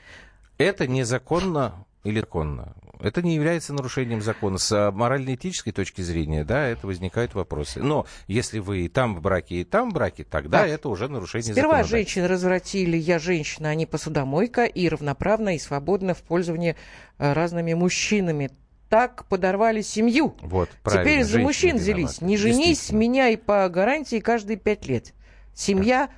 Это 0.59 0.87
незаконно 0.87 1.85
или 2.04 2.21
законно? 2.21 2.75
Это 3.04 3.23
не 3.23 3.34
является 3.34 3.73
нарушением 3.73 4.23
закона. 4.23 4.58
С 4.58 4.73
а, 4.73 4.90
морально-этической 4.90 5.73
точки 5.73 6.00
зрения, 6.00 6.44
да, 6.44 6.66
это 6.66 6.87
возникают 6.87 7.34
вопросы. 7.34 7.80
Но 7.80 8.06
если 8.26 8.58
вы 8.58 8.87
и 8.87 8.88
там 8.88 9.14
в 9.14 9.20
браке, 9.20 9.56
и 9.56 9.64
там 9.64 9.90
в 9.90 9.94
браке, 9.94 10.25
тогда 10.25 10.62
Так. 10.62 10.70
это 10.70 10.88
уже 10.88 11.08
нарушение 11.08 11.52
Сперва 11.52 11.82
законодательства. 11.82 11.96
женщин 11.99 12.25
развратили 12.25 12.96
«я 12.96 13.18
женщина, 13.18 13.68
а 13.68 13.75
не 13.75 13.87
посудомойка» 13.87 14.64
и 14.64 14.88
равноправно 14.88 15.54
и 15.54 15.58
свободно 15.58 16.14
в 16.14 16.23
пользовании 16.23 16.76
э, 17.18 17.32
разными 17.32 17.75
мужчинами. 17.75 18.50
Так 18.88 19.25
подорвали 19.26 19.80
семью. 19.80 20.37
Вот, 20.40 20.68
правильно, 20.82 21.04
Теперь 21.04 21.25
за 21.25 21.38
мужчин 21.40 21.76
взялись. 21.76 22.20
Не 22.20 22.37
женись, 22.37 22.66
Действительно. 22.68 22.99
меняй 23.00 23.37
по 23.38 23.68
гарантии 23.68 24.20
каждые 24.20 24.56
пять 24.56 24.87
лет. 24.87 25.14
Семья 25.54 26.11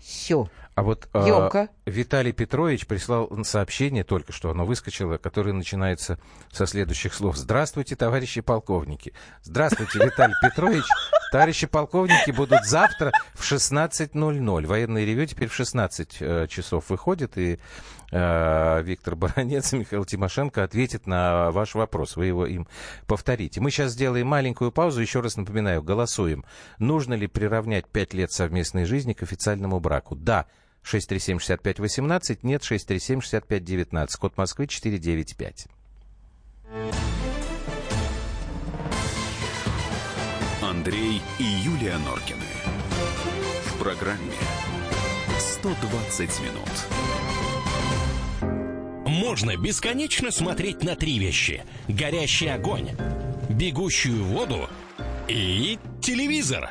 все. 0.00 0.48
А 0.74 0.82
вот 0.82 1.08
а, 1.12 1.26
Ёмко. 1.26 1.68
Виталий 1.84 2.32
Петрович 2.32 2.86
прислал 2.86 3.28
сообщение, 3.44 4.04
только 4.04 4.32
что 4.32 4.50
оно 4.50 4.64
выскочило, 4.64 5.18
которое 5.18 5.52
начинается 5.52 6.18
со 6.52 6.66
следующих 6.66 7.12
слов. 7.12 7.36
Здравствуйте, 7.36 7.96
товарищи 7.96 8.40
полковники. 8.40 9.12
Здравствуйте, 9.42 9.98
Виталий 9.98 10.36
Петрович. 10.40 10.84
Товарищи 11.32 11.66
полковники 11.66 12.30
будут 12.30 12.64
завтра 12.66 13.10
в 13.34 13.42
16.00. 13.42 14.66
Военное 14.66 15.04
ревю 15.04 15.26
теперь 15.26 15.48
в 15.48 15.54
16 15.54 16.16
э, 16.20 16.46
часов 16.46 16.90
выходит, 16.90 17.36
и 17.38 17.58
э, 18.12 18.82
Виктор 18.82 19.16
Баранец 19.16 19.72
и 19.72 19.78
Михаил 19.78 20.04
Тимошенко 20.04 20.62
ответят 20.62 21.06
на 21.06 21.50
ваш 21.50 21.74
вопрос. 21.74 22.16
Вы 22.16 22.26
его 22.26 22.46
им 22.46 22.68
повторите. 23.06 23.60
Мы 23.60 23.70
сейчас 23.70 23.92
сделаем 23.92 24.26
маленькую 24.28 24.70
паузу. 24.70 25.00
Еще 25.00 25.20
раз 25.20 25.36
напоминаю, 25.36 25.82
голосуем. 25.82 26.44
Нужно 26.78 27.14
ли 27.14 27.26
приравнять 27.26 27.88
5 27.88 28.14
лет 28.14 28.30
совместной 28.30 28.84
жизни 28.84 29.14
к 29.14 29.22
официальному 29.22 29.80
браку? 29.80 30.14
Да. 30.14 30.46
637-6518, 30.84 32.38
нет, 32.42 32.62
637-6519, 32.62 34.08
код 34.18 34.36
Москвы 34.36 34.66
495. 34.66 35.66
Андрей 40.62 41.22
и 41.38 41.44
Юлия 41.44 41.98
Норкины. 41.98 42.40
В 43.66 43.78
программе 43.78 44.32
120 45.38 46.40
минут. 46.40 46.68
Можно 49.06 49.56
бесконечно 49.56 50.30
смотреть 50.30 50.82
на 50.82 50.96
три 50.96 51.18
вещи. 51.18 51.62
Горящий 51.86 52.48
огонь, 52.48 52.90
бегущую 53.48 54.24
воду 54.24 54.68
и 55.28 55.78
телевизор. 56.00 56.70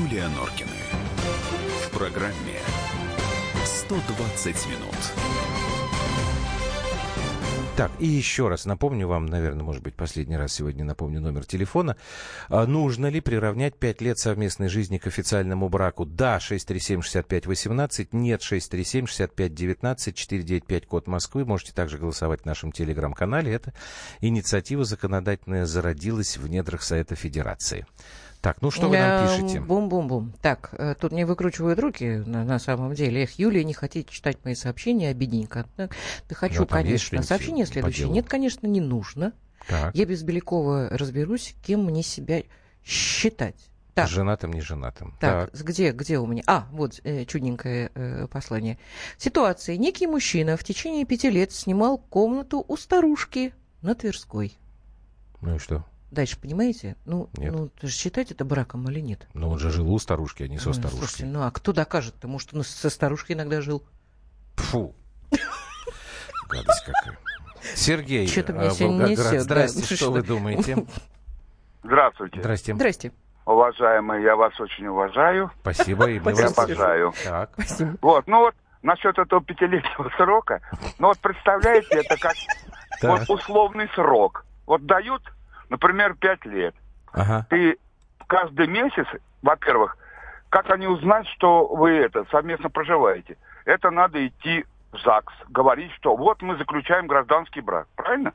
Юлия 0.21 0.35
Норкины. 0.35 0.69
В 1.85 1.97
программе 1.97 2.59
120 3.65 4.67
минут. 4.67 4.95
Так, 7.75 7.91
и 7.99 8.05
еще 8.05 8.47
раз 8.47 8.65
напомню 8.65 9.07
вам, 9.07 9.25
наверное, 9.25 9.63
может 9.63 9.81
быть, 9.81 9.95
последний 9.95 10.37
раз 10.37 10.53
сегодня 10.53 10.83
напомню 10.83 11.21
номер 11.21 11.45
телефона. 11.45 11.97
А, 12.49 12.67
нужно 12.67 13.07
ли 13.07 13.21
приравнять 13.21 13.75
5 13.75 14.01
лет 14.01 14.19
совместной 14.19 14.67
жизни 14.67 14.99
к 14.99 15.07
официальному 15.07 15.69
браку? 15.69 16.05
Да, 16.05 16.37
637-6518, 16.37 18.09
нет, 18.11 18.41
637-6519, 18.41 20.13
495, 20.13 20.85
код 20.85 21.07
Москвы. 21.07 21.45
Можете 21.45 21.73
также 21.73 21.97
голосовать 21.97 22.41
в 22.41 22.45
нашем 22.45 22.71
телеграм-канале. 22.71 23.53
Эта 23.53 23.73
инициатива 24.19 24.83
законодательная 24.83 25.65
зародилась 25.65 26.37
в 26.37 26.47
недрах 26.47 26.83
Совета 26.83 27.15
Федерации. 27.15 27.87
Так, 28.41 28.61
ну 28.61 28.71
что 28.71 28.89
вы 28.89 28.97
нам 28.97 29.23
Эм, 29.23 29.27
пишете? 29.27 29.59
Бум-бум-бум. 29.61 30.33
Так, 30.41 30.71
э, 30.73 30.95
тут 30.99 31.11
не 31.11 31.25
выкручивают 31.25 31.79
руки 31.79 32.23
на, 32.25 32.43
на 32.43 32.57
самом 32.57 32.95
деле. 32.95 33.23
Эх, 33.23 33.37
Юлия, 33.37 33.63
не 33.63 33.73
хотите 33.73 34.11
читать 34.11 34.37
мои 34.43 34.55
сообщения, 34.55 35.09
обидненько. 35.09 35.67
Да, 35.77 35.89
да 36.27 36.35
хочу, 36.35 36.61
Ну, 36.61 36.65
конечно. 36.65 37.21
Сообщение 37.21 37.67
следующее. 37.67 38.09
Нет, 38.09 38.27
конечно, 38.27 38.65
не 38.65 38.81
нужно. 38.81 39.33
Так, 39.67 39.93
Я 39.93 40.05
без 40.05 40.23
Белякова 40.23 40.89
разберусь, 40.89 41.55
кем 41.63 41.85
мне 41.85 42.01
себя 42.01 42.41
считать. 42.83 43.69
Так, 43.93 44.07
женатым, 44.07 44.53
не 44.53 44.61
женатым. 44.61 45.15
так, 45.19 45.53
где, 45.53 45.91
где 45.91 46.17
у 46.17 46.25
меня? 46.25 46.41
А, 46.47 46.67
вот 46.71 46.99
э, 47.03 47.25
чудненькое 47.25 47.91
э, 47.93 48.27
послание. 48.27 48.79
Ситуация. 49.17 49.77
Некий 49.77 50.07
мужчина 50.07 50.57
в 50.57 50.63
течение 50.63 51.05
пяти 51.05 51.29
лет 51.29 51.51
снимал 51.51 51.97
комнату 51.97 52.65
у 52.67 52.77
старушки 52.77 53.53
на 53.81 53.93
Тверской. 53.93 54.57
Ну 55.41 55.55
и 55.57 55.59
что? 55.59 55.85
Дальше, 56.11 56.37
понимаете? 56.37 56.97
Ну, 57.05 57.29
Нет. 57.37 57.53
ну 57.53 57.71
считать 57.87 58.31
это 58.31 58.43
браком 58.43 58.89
или 58.89 58.99
нет? 58.99 59.27
Ну 59.33 59.49
он 59.49 59.59
же 59.59 59.71
жил 59.71 59.91
у 59.91 59.97
старушки, 59.97 60.43
а 60.43 60.47
не 60.49 60.59
со 60.59 60.69
Ой, 60.69 60.75
старушкой. 60.75 60.99
Слушайте, 60.99 61.25
ну 61.25 61.43
а 61.43 61.51
кто 61.51 61.71
докажет? 61.71 62.15
Потому 62.15 62.37
что 62.37 62.57
ну, 62.57 62.63
со 62.63 62.89
старушкой 62.89 63.35
иногда 63.37 63.61
жил. 63.61 63.83
Фу. 64.55 64.93
Гадость 66.49 66.83
какая. 66.85 67.17
Сергей, 67.75 68.27
Чё-то 68.27 68.51
мне 68.51 68.67
а, 68.67 68.71
сегодня 68.71 69.15
да. 69.15 69.39
Здрасте, 69.39 69.83
что 69.83 69.95
Что? 69.95 70.11
вы 70.11 70.21
думаете? 70.21 70.85
Здравствуйте. 71.83 72.39
Здрасте. 72.41 72.73
Здрасте. 72.75 73.11
Уважаемые, 73.45 74.23
я 74.23 74.35
вас 74.35 74.57
очень 74.59 74.85
уважаю 74.87 75.51
Спасибо, 75.61 76.09
и 76.09 76.19
мы 76.19 76.33
вас 76.33 76.57
обожаю. 76.57 77.13
Так. 77.23 77.51
Спасибо. 77.53 77.97
Вот, 78.01 78.27
ну 78.27 78.39
вот, 78.39 78.55
насчет 78.81 79.17
этого 79.17 79.41
пятилетнего 79.41 80.11
срока. 80.17 80.61
Ну 80.99 81.07
вот 81.07 81.19
представляете, 81.19 81.87
это 81.91 82.17
как 82.17 82.35
вот 83.01 83.29
условный 83.29 83.89
срок. 83.95 84.45
Вот 84.65 84.85
дают, 84.85 85.23
например, 85.71 86.15
пять 86.15 86.45
лет. 86.45 86.75
Ага. 87.13 87.47
Ты 87.49 87.77
каждый 88.27 88.67
месяц, 88.67 89.07
во-первых, 89.41 89.97
как 90.49 90.69
они 90.69 90.85
узнают, 90.85 91.27
что 91.29 91.65
вы 91.65 91.91
это 91.91 92.25
совместно 92.29 92.69
проживаете? 92.69 93.37
Это 93.65 93.89
надо 93.89 94.27
идти 94.27 94.65
в 94.91 94.99
ЗАГС, 94.99 95.33
говорить, 95.49 95.91
что 95.93 96.15
вот 96.15 96.41
мы 96.41 96.57
заключаем 96.57 97.07
гражданский 97.07 97.61
брак, 97.61 97.87
правильно? 97.95 98.33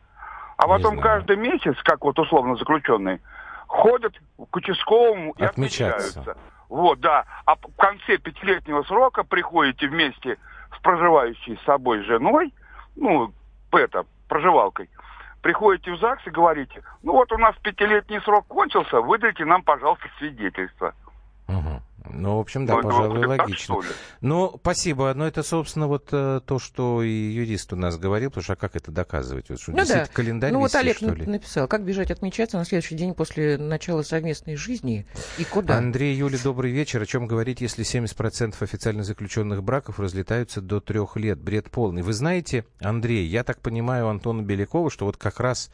А 0.57 0.66
потом 0.66 0.99
каждый 0.99 1.37
месяц, 1.37 1.76
как 1.85 2.02
вот 2.02 2.19
условно 2.19 2.57
заключенные, 2.57 3.21
ходят 3.66 4.14
к 4.50 4.57
участковому 4.57 5.33
и 5.37 5.45
отмечаются. 5.45 6.37
Вот, 6.71 7.00
да. 7.00 7.26
А 7.45 7.57
в 7.57 7.76
конце 7.76 8.16
пятилетнего 8.16 8.83
срока 8.85 9.23
приходите 9.23 9.88
вместе 9.88 10.38
с 10.75 10.81
проживающей 10.81 11.59
с 11.59 11.64
собой 11.66 12.02
женой, 12.05 12.55
ну, 12.97 13.31
это, 13.73 14.07
проживалкой, 14.26 14.88
приходите 15.47 15.93
в 15.93 15.99
ЗАГС 16.00 16.26
и 16.26 16.31
говорите, 16.31 16.83
ну 17.05 17.12
вот 17.12 17.31
у 17.31 17.38
нас 17.38 17.55
пятилетний 17.62 18.21
срок 18.23 18.49
кончился, 18.49 19.00
выдайте 19.00 19.45
нам, 19.45 19.62
пожалуйста, 19.62 20.09
свидетельство. 20.19 20.93
Мгм. 21.47 21.81
Ну, 22.10 22.36
в 22.36 22.40
общем, 22.40 22.66
да, 22.66 22.75
Ну, 22.75 22.78
это 22.80 22.88
пожалуй, 22.88 23.20
так, 23.20 23.28
логично. 23.28 23.80
ли? 23.80 23.88
Ну, 24.20 24.52
спасибо. 24.60 25.12
Но 25.14 25.26
это, 25.26 25.42
собственно, 25.42 25.86
вот 25.86 26.08
э, 26.12 26.40
то, 26.44 26.58
что 26.58 27.02
и 27.02 27.08
юрист 27.10 27.72
у 27.72 27.76
нас 27.76 27.98
говорил, 27.98 28.30
потому 28.30 28.44
что 28.44 28.52
а 28.54 28.56
как 28.56 28.76
это 28.76 28.90
доказывать? 28.90 29.48
Вот, 29.50 29.60
что, 29.60 29.72
Ну 29.72 29.84
да. 29.86 30.06
календарь 30.12 30.52
Ну 30.52 30.58
вот 30.60 30.66
вести, 30.66 30.78
Олег 30.78 30.96
что 30.96 31.12
ли? 31.14 31.26
написал, 31.26 31.68
как 31.68 31.84
бежать 31.84 32.10
отмечаться 32.10 32.56
на 32.58 32.64
следующий 32.64 32.94
день 32.94 33.14
после 33.14 33.58
начала 33.58 34.02
совместной 34.02 34.56
жизни 34.56 35.06
и 35.38 35.44
куда? 35.44 35.76
Андрей, 35.78 36.14
Юля, 36.16 36.38
добрый 36.42 36.72
вечер. 36.72 37.02
О 37.02 37.06
чем 37.06 37.26
говорить, 37.26 37.60
если 37.60 37.84
70% 37.84 38.54
официально 38.60 39.02
заключенных 39.02 39.62
браков 39.62 40.00
разлетаются 40.00 40.60
до 40.60 40.80
трех 40.80 41.16
лет? 41.16 41.38
Бред 41.38 41.70
полный. 41.70 42.02
Вы 42.02 42.12
знаете, 42.12 42.64
Андрей, 42.80 43.26
я 43.26 43.44
так 43.44 43.60
понимаю 43.60 44.08
Антона 44.08 44.42
Белякова, 44.42 44.90
что 44.90 45.04
вот 45.06 45.16
как 45.16 45.40
раз 45.40 45.70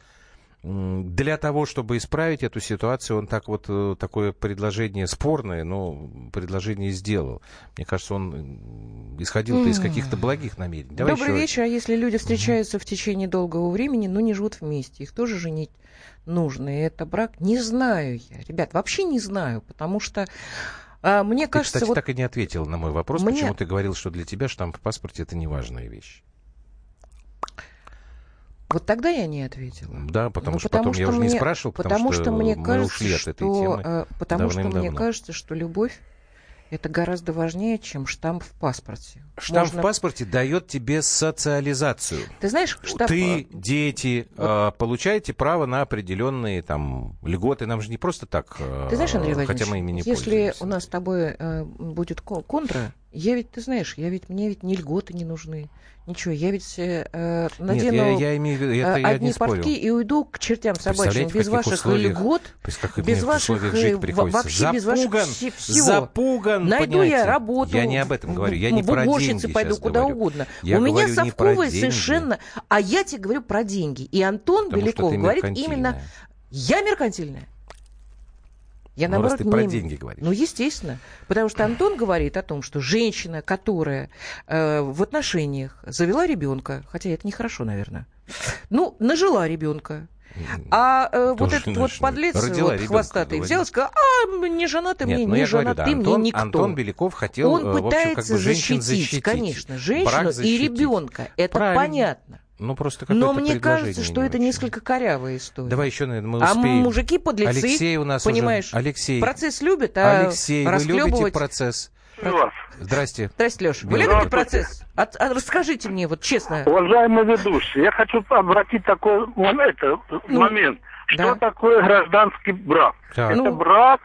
для 0.63 1.35
того, 1.37 1.65
чтобы 1.65 1.97
исправить 1.97 2.41
эту 2.41 2.61
ситуацию, 2.61 3.17
он 3.19 3.27
так 3.27 3.49
вот 3.49 3.65
э, 3.67 3.95
такое 3.99 4.31
предложение 4.31 5.07
спорное, 5.07 5.65
но 5.65 6.09
предложение 6.31 6.91
сделал. 6.91 7.41
Мне 7.75 7.85
кажется, 7.85 8.13
он 8.15 8.33
м, 8.33 9.21
исходил-то 9.21 9.67
из 9.69 9.79
каких-то 9.79 10.15
благих 10.15 10.57
намерений. 10.57 10.95
Давай 10.95 11.15
Добрый 11.15 11.33
еще- 11.33 11.41
вечер. 11.41 11.61
А 11.63 11.65
если 11.65 11.97
люди 11.97 12.17
встречаются 12.17 12.79
в 12.79 12.85
течение 12.85 13.27
долгого 13.27 13.69
времени, 13.71 14.07
но 14.07 14.21
не 14.21 14.33
живут 14.33 14.61
вместе, 14.61 15.03
их 15.03 15.11
тоже 15.11 15.37
женить 15.37 15.71
нужно. 16.25 16.69
И 16.79 16.81
это 16.81 17.05
брак? 17.05 17.41
Не 17.41 17.57
знаю 17.61 18.21
я. 18.29 18.37
Ребят, 18.47 18.73
вообще 18.73 19.03
не 19.03 19.19
знаю, 19.19 19.61
потому 19.61 19.99
что 19.99 20.27
а, 21.01 21.25
мне 21.25 21.45
Ты, 21.47 21.51
кажется, 21.51 21.79
кстати, 21.79 21.89
вот 21.89 21.95
так 21.95 22.07
и 22.07 22.13
не 22.13 22.23
ответил 22.23 22.65
на 22.65 22.77
мой 22.77 22.91
вопрос, 22.91 23.21
Мне- 23.21 23.33
почему 23.33 23.53
ты 23.53 23.65
говорил, 23.65 23.93
что 23.95 24.09
для 24.09 24.23
тебя 24.23 24.47
штамп 24.47 24.77
в 24.77 24.79
паспорте 24.79 25.23
это 25.23 25.35
неважная 25.35 25.89
вещь. 25.89 26.23
Вот 28.73 28.85
тогда 28.85 29.09
я 29.09 29.27
не 29.27 29.43
ответила. 29.43 29.95
Да, 30.09 30.29
потому 30.29 30.55
Ну, 30.55 30.59
что 30.59 30.69
потом 30.69 30.93
я 30.93 31.07
уже 31.07 31.17
не 31.19 31.27
мне- 31.27 31.37
спрашивал, 31.37 31.71
потому, 31.73 31.93
потому 31.95 32.11
что, 32.11 32.23
что 32.23 32.31
мне 32.31 32.55
мы 32.55 32.63
кажется, 32.65 32.93
ушли 32.95 33.13
от 33.13 33.21
этой 33.21 33.33
что, 33.35 33.61
темы. 33.61 33.81
э, 33.85 34.05
потому 34.19 34.49
что 34.49 34.63
мне 34.63 34.91
кажется, 34.91 35.31
что 35.31 35.53
любовь 35.55 35.99
это 36.71 36.89
гораздо 36.89 37.33
важнее, 37.33 37.77
чем 37.77 38.07
штамп 38.07 38.41
в 38.43 38.51
паспорте. 38.53 39.21
Штамп 39.37 39.67
Можно- 39.67 39.79
в 39.79 39.83
паспорте 39.83 40.25
дает 40.25 40.65
тебе 40.67 41.03
социализацию. 41.03 42.21
Ты 42.39 42.49
знаешь, 42.49 42.79
штамп... 42.81 43.09
Ты, 43.09 43.47
дети, 43.51 44.27
э, 44.35 44.71
получаете 44.77 45.33
право 45.33 45.67
на 45.67 45.81
определенные 45.81 46.63
там 46.63 47.15
льготы. 47.21 47.67
Нам 47.67 47.79
же 47.81 47.89
не 47.91 47.97
просто 47.97 48.25
так, 48.25 48.55
э, 48.59 48.87
Ты 48.89 48.95
знаешь, 48.95 49.13
Андрей 49.13 49.35
хотя 49.45 49.65
мы 49.67 49.79
ими 49.79 49.91
не 49.91 50.01
если 50.03 50.53
у 50.59 50.65
нас 50.65 50.85
с 50.85 50.87
тобой 50.87 51.35
э, 51.37 51.63
будет 51.63 52.21
ко- 52.21 52.41
контра, 52.41 52.91
я 53.13 53.35
ведь, 53.35 53.51
ты 53.51 53.61
знаешь, 53.61 53.93
я 53.97 54.09
ведь, 54.09 54.29
мне 54.29 54.49
ведь 54.49 54.63
ни 54.63 54.75
льготы 54.75 55.13
не 55.13 55.23
нужны, 55.23 55.69
ничего. 56.07 56.33
Я 56.33 56.51
ведь 56.51 56.73
э, 56.77 57.07
э, 57.13 57.43
Нет, 57.43 57.59
надену 57.59 57.95
я, 58.19 58.31
я 58.31 58.37
имею 58.37 58.57
в 58.57 58.61
виду, 58.61 58.73
это 58.73 58.97
э, 58.97 59.01
я 59.01 59.07
одни 59.09 59.27
не 59.27 59.33
спорю. 59.33 59.51
портки 59.53 59.75
и 59.75 59.89
уйду 59.89 60.25
к 60.25 60.39
чертям 60.39 60.75
собачьим 60.75 61.29
в 61.29 61.33
без 61.35 61.47
ваших 61.47 61.73
условиях- 61.73 62.11
льгот, 62.19 62.41
без 62.97 63.23
ваших, 63.23 63.63
э, 63.63 63.77
жить 63.77 63.99
приходится. 64.01 64.37
вообще 64.41 64.71
без 64.73 64.85
ваших 64.85 65.03
запуган, 65.03 65.25
все- 65.27 65.51
всего. 65.51 65.85
запуган, 65.85 66.67
Найду 66.67 66.85
понимаете? 66.85 67.15
я 67.15 67.25
работу. 67.25 67.77
Я 67.77 67.85
не 67.85 67.97
об 67.97 68.11
этом 68.11 68.33
говорю, 68.35 68.55
я 68.57 68.71
не 68.71 68.81
в 68.81 68.85
про 68.85 69.05
деньги 69.05 69.47
пойду 69.47 69.77
куда 69.77 70.01
говорю. 70.01 70.15
угодно. 70.15 70.47
Я 70.63 70.79
У 70.79 70.81
меня 70.81 71.07
совковые 71.07 71.69
совершенно... 71.71 72.39
А 72.67 72.79
я 72.79 73.03
тебе 73.03 73.21
говорю 73.21 73.41
про 73.41 73.63
деньги. 73.63 74.03
И 74.03 74.21
Антон 74.21 74.65
Потому 74.65 74.81
Беляков 74.81 75.13
говорит 75.13 75.45
именно... 75.57 76.01
Я 76.49 76.81
меркантильная. 76.81 77.47
Я, 78.95 79.07
Ну, 79.07 79.13
раз 79.21 79.31
наоборот, 79.31 79.37
ты 79.39 79.49
про 79.49 79.61
не- 79.63 79.67
деньги 79.67 79.95
говоришь. 79.95 80.23
Ну, 80.23 80.31
естественно. 80.31 80.99
Потому 81.27 81.49
что 81.49 81.65
Антон 81.65 81.97
говорит 81.97 82.37
о 82.37 82.43
том, 82.43 82.61
что 82.61 82.79
женщина, 82.79 83.41
которая 83.41 84.09
э, 84.47 84.81
в 84.81 85.01
отношениях 85.01 85.83
завела 85.85 86.27
ребенка, 86.27 86.83
хотя 86.87 87.09
это 87.09 87.25
нехорошо, 87.25 87.65
наверное, 87.65 88.05
ну, 88.69 88.95
нажила 88.99 89.47
ребенка, 89.47 90.07
а 90.71 91.09
э, 91.11 91.35
вот 91.37 91.53
этот 91.53 91.77
вот 91.77 91.91
подлец 91.99 92.35
Родила 92.35 92.71
вот, 92.71 92.81
хвостатый 92.81 93.39
взял 93.39 93.63
и 93.63 93.65
сказал, 93.65 93.91
а, 93.91 94.47
не 94.47 94.67
жена 94.67 94.93
ты 94.93 95.05
Нет, 95.05 95.17
мне, 95.17 95.27
ну 95.27 95.33
не 95.35 95.39
я 95.41 95.45
жена 95.45 95.61
говорю, 95.61 95.75
да, 95.77 95.85
ты 95.85 95.91
Антон, 95.93 96.19
мне 96.19 96.27
никто. 96.29 96.39
Антон 96.41 96.75
Беляков 96.75 97.13
хотел, 97.13 97.51
Он 97.51 97.61
э, 97.61 97.65
в 97.65 97.69
общем, 97.69 97.83
пытается 97.83 98.15
как 98.15 98.27
бы 98.31 98.37
женщин 98.37 98.81
защитить, 98.81 99.03
защитить. 99.03 99.23
конечно, 99.23 99.77
женщину 99.77 100.29
и 100.29 100.33
защитить. 100.33 100.61
ребенка. 100.61 101.27
Это 101.37 101.53
Правильно. 101.53 101.81
понятно. 101.83 102.39
Ну, 102.59 102.75
просто 102.75 103.05
Но 103.09 103.33
мне 103.33 103.59
кажется, 103.59 104.03
что 104.03 104.21
не 104.21 104.27
это 104.27 104.37
очень. 104.37 104.45
несколько 104.45 104.79
корявая 104.79 105.37
история. 105.37 105.69
Давай 105.69 105.87
еще, 105.87 106.05
наверное, 106.05 106.29
мы 106.29 106.39
а 106.45 106.51
успеем. 106.51 106.77
мужики 106.83 107.17
подлецы, 107.17 107.49
Алексей 107.63 107.97
у 107.97 108.05
нас 108.05 108.23
понимаешь, 108.23 108.67
уже. 108.67 108.77
Алексей. 108.77 109.19
процесс 109.21 109.61
любят, 109.61 109.97
а 109.97 110.19
Алексей, 110.21 110.65
вы 110.65 110.71
любите 110.93 111.31
процесс? 111.31 111.91
Здрасте. 112.79 113.31
Здрасте, 113.35 113.65
Леша. 113.65 113.87
Вы 113.87 113.97
Здравствуйте. 113.97 114.03
любите 114.13 114.29
процесс? 114.29 114.85
От- 114.95 115.15
а 115.19 115.33
расскажите 115.33 115.89
мне, 115.89 116.07
вот 116.07 116.21
честно. 116.21 116.63
Уважаемый 116.65 117.25
ведущий, 117.25 117.81
я 117.81 117.91
хочу 117.91 118.23
обратить 118.29 118.85
такой 118.85 119.25
мом- 119.35 119.59
это, 119.59 119.97
Ну, 120.27 120.39
момент. 120.39 120.79
Что 121.07 121.33
да. 121.33 121.35
такое 121.35 121.81
гражданский 121.83 122.51
брак? 122.53 122.95
Так. 123.15 123.31
Это 123.31 123.43
Ну. 123.43 123.55
брак, 123.55 124.01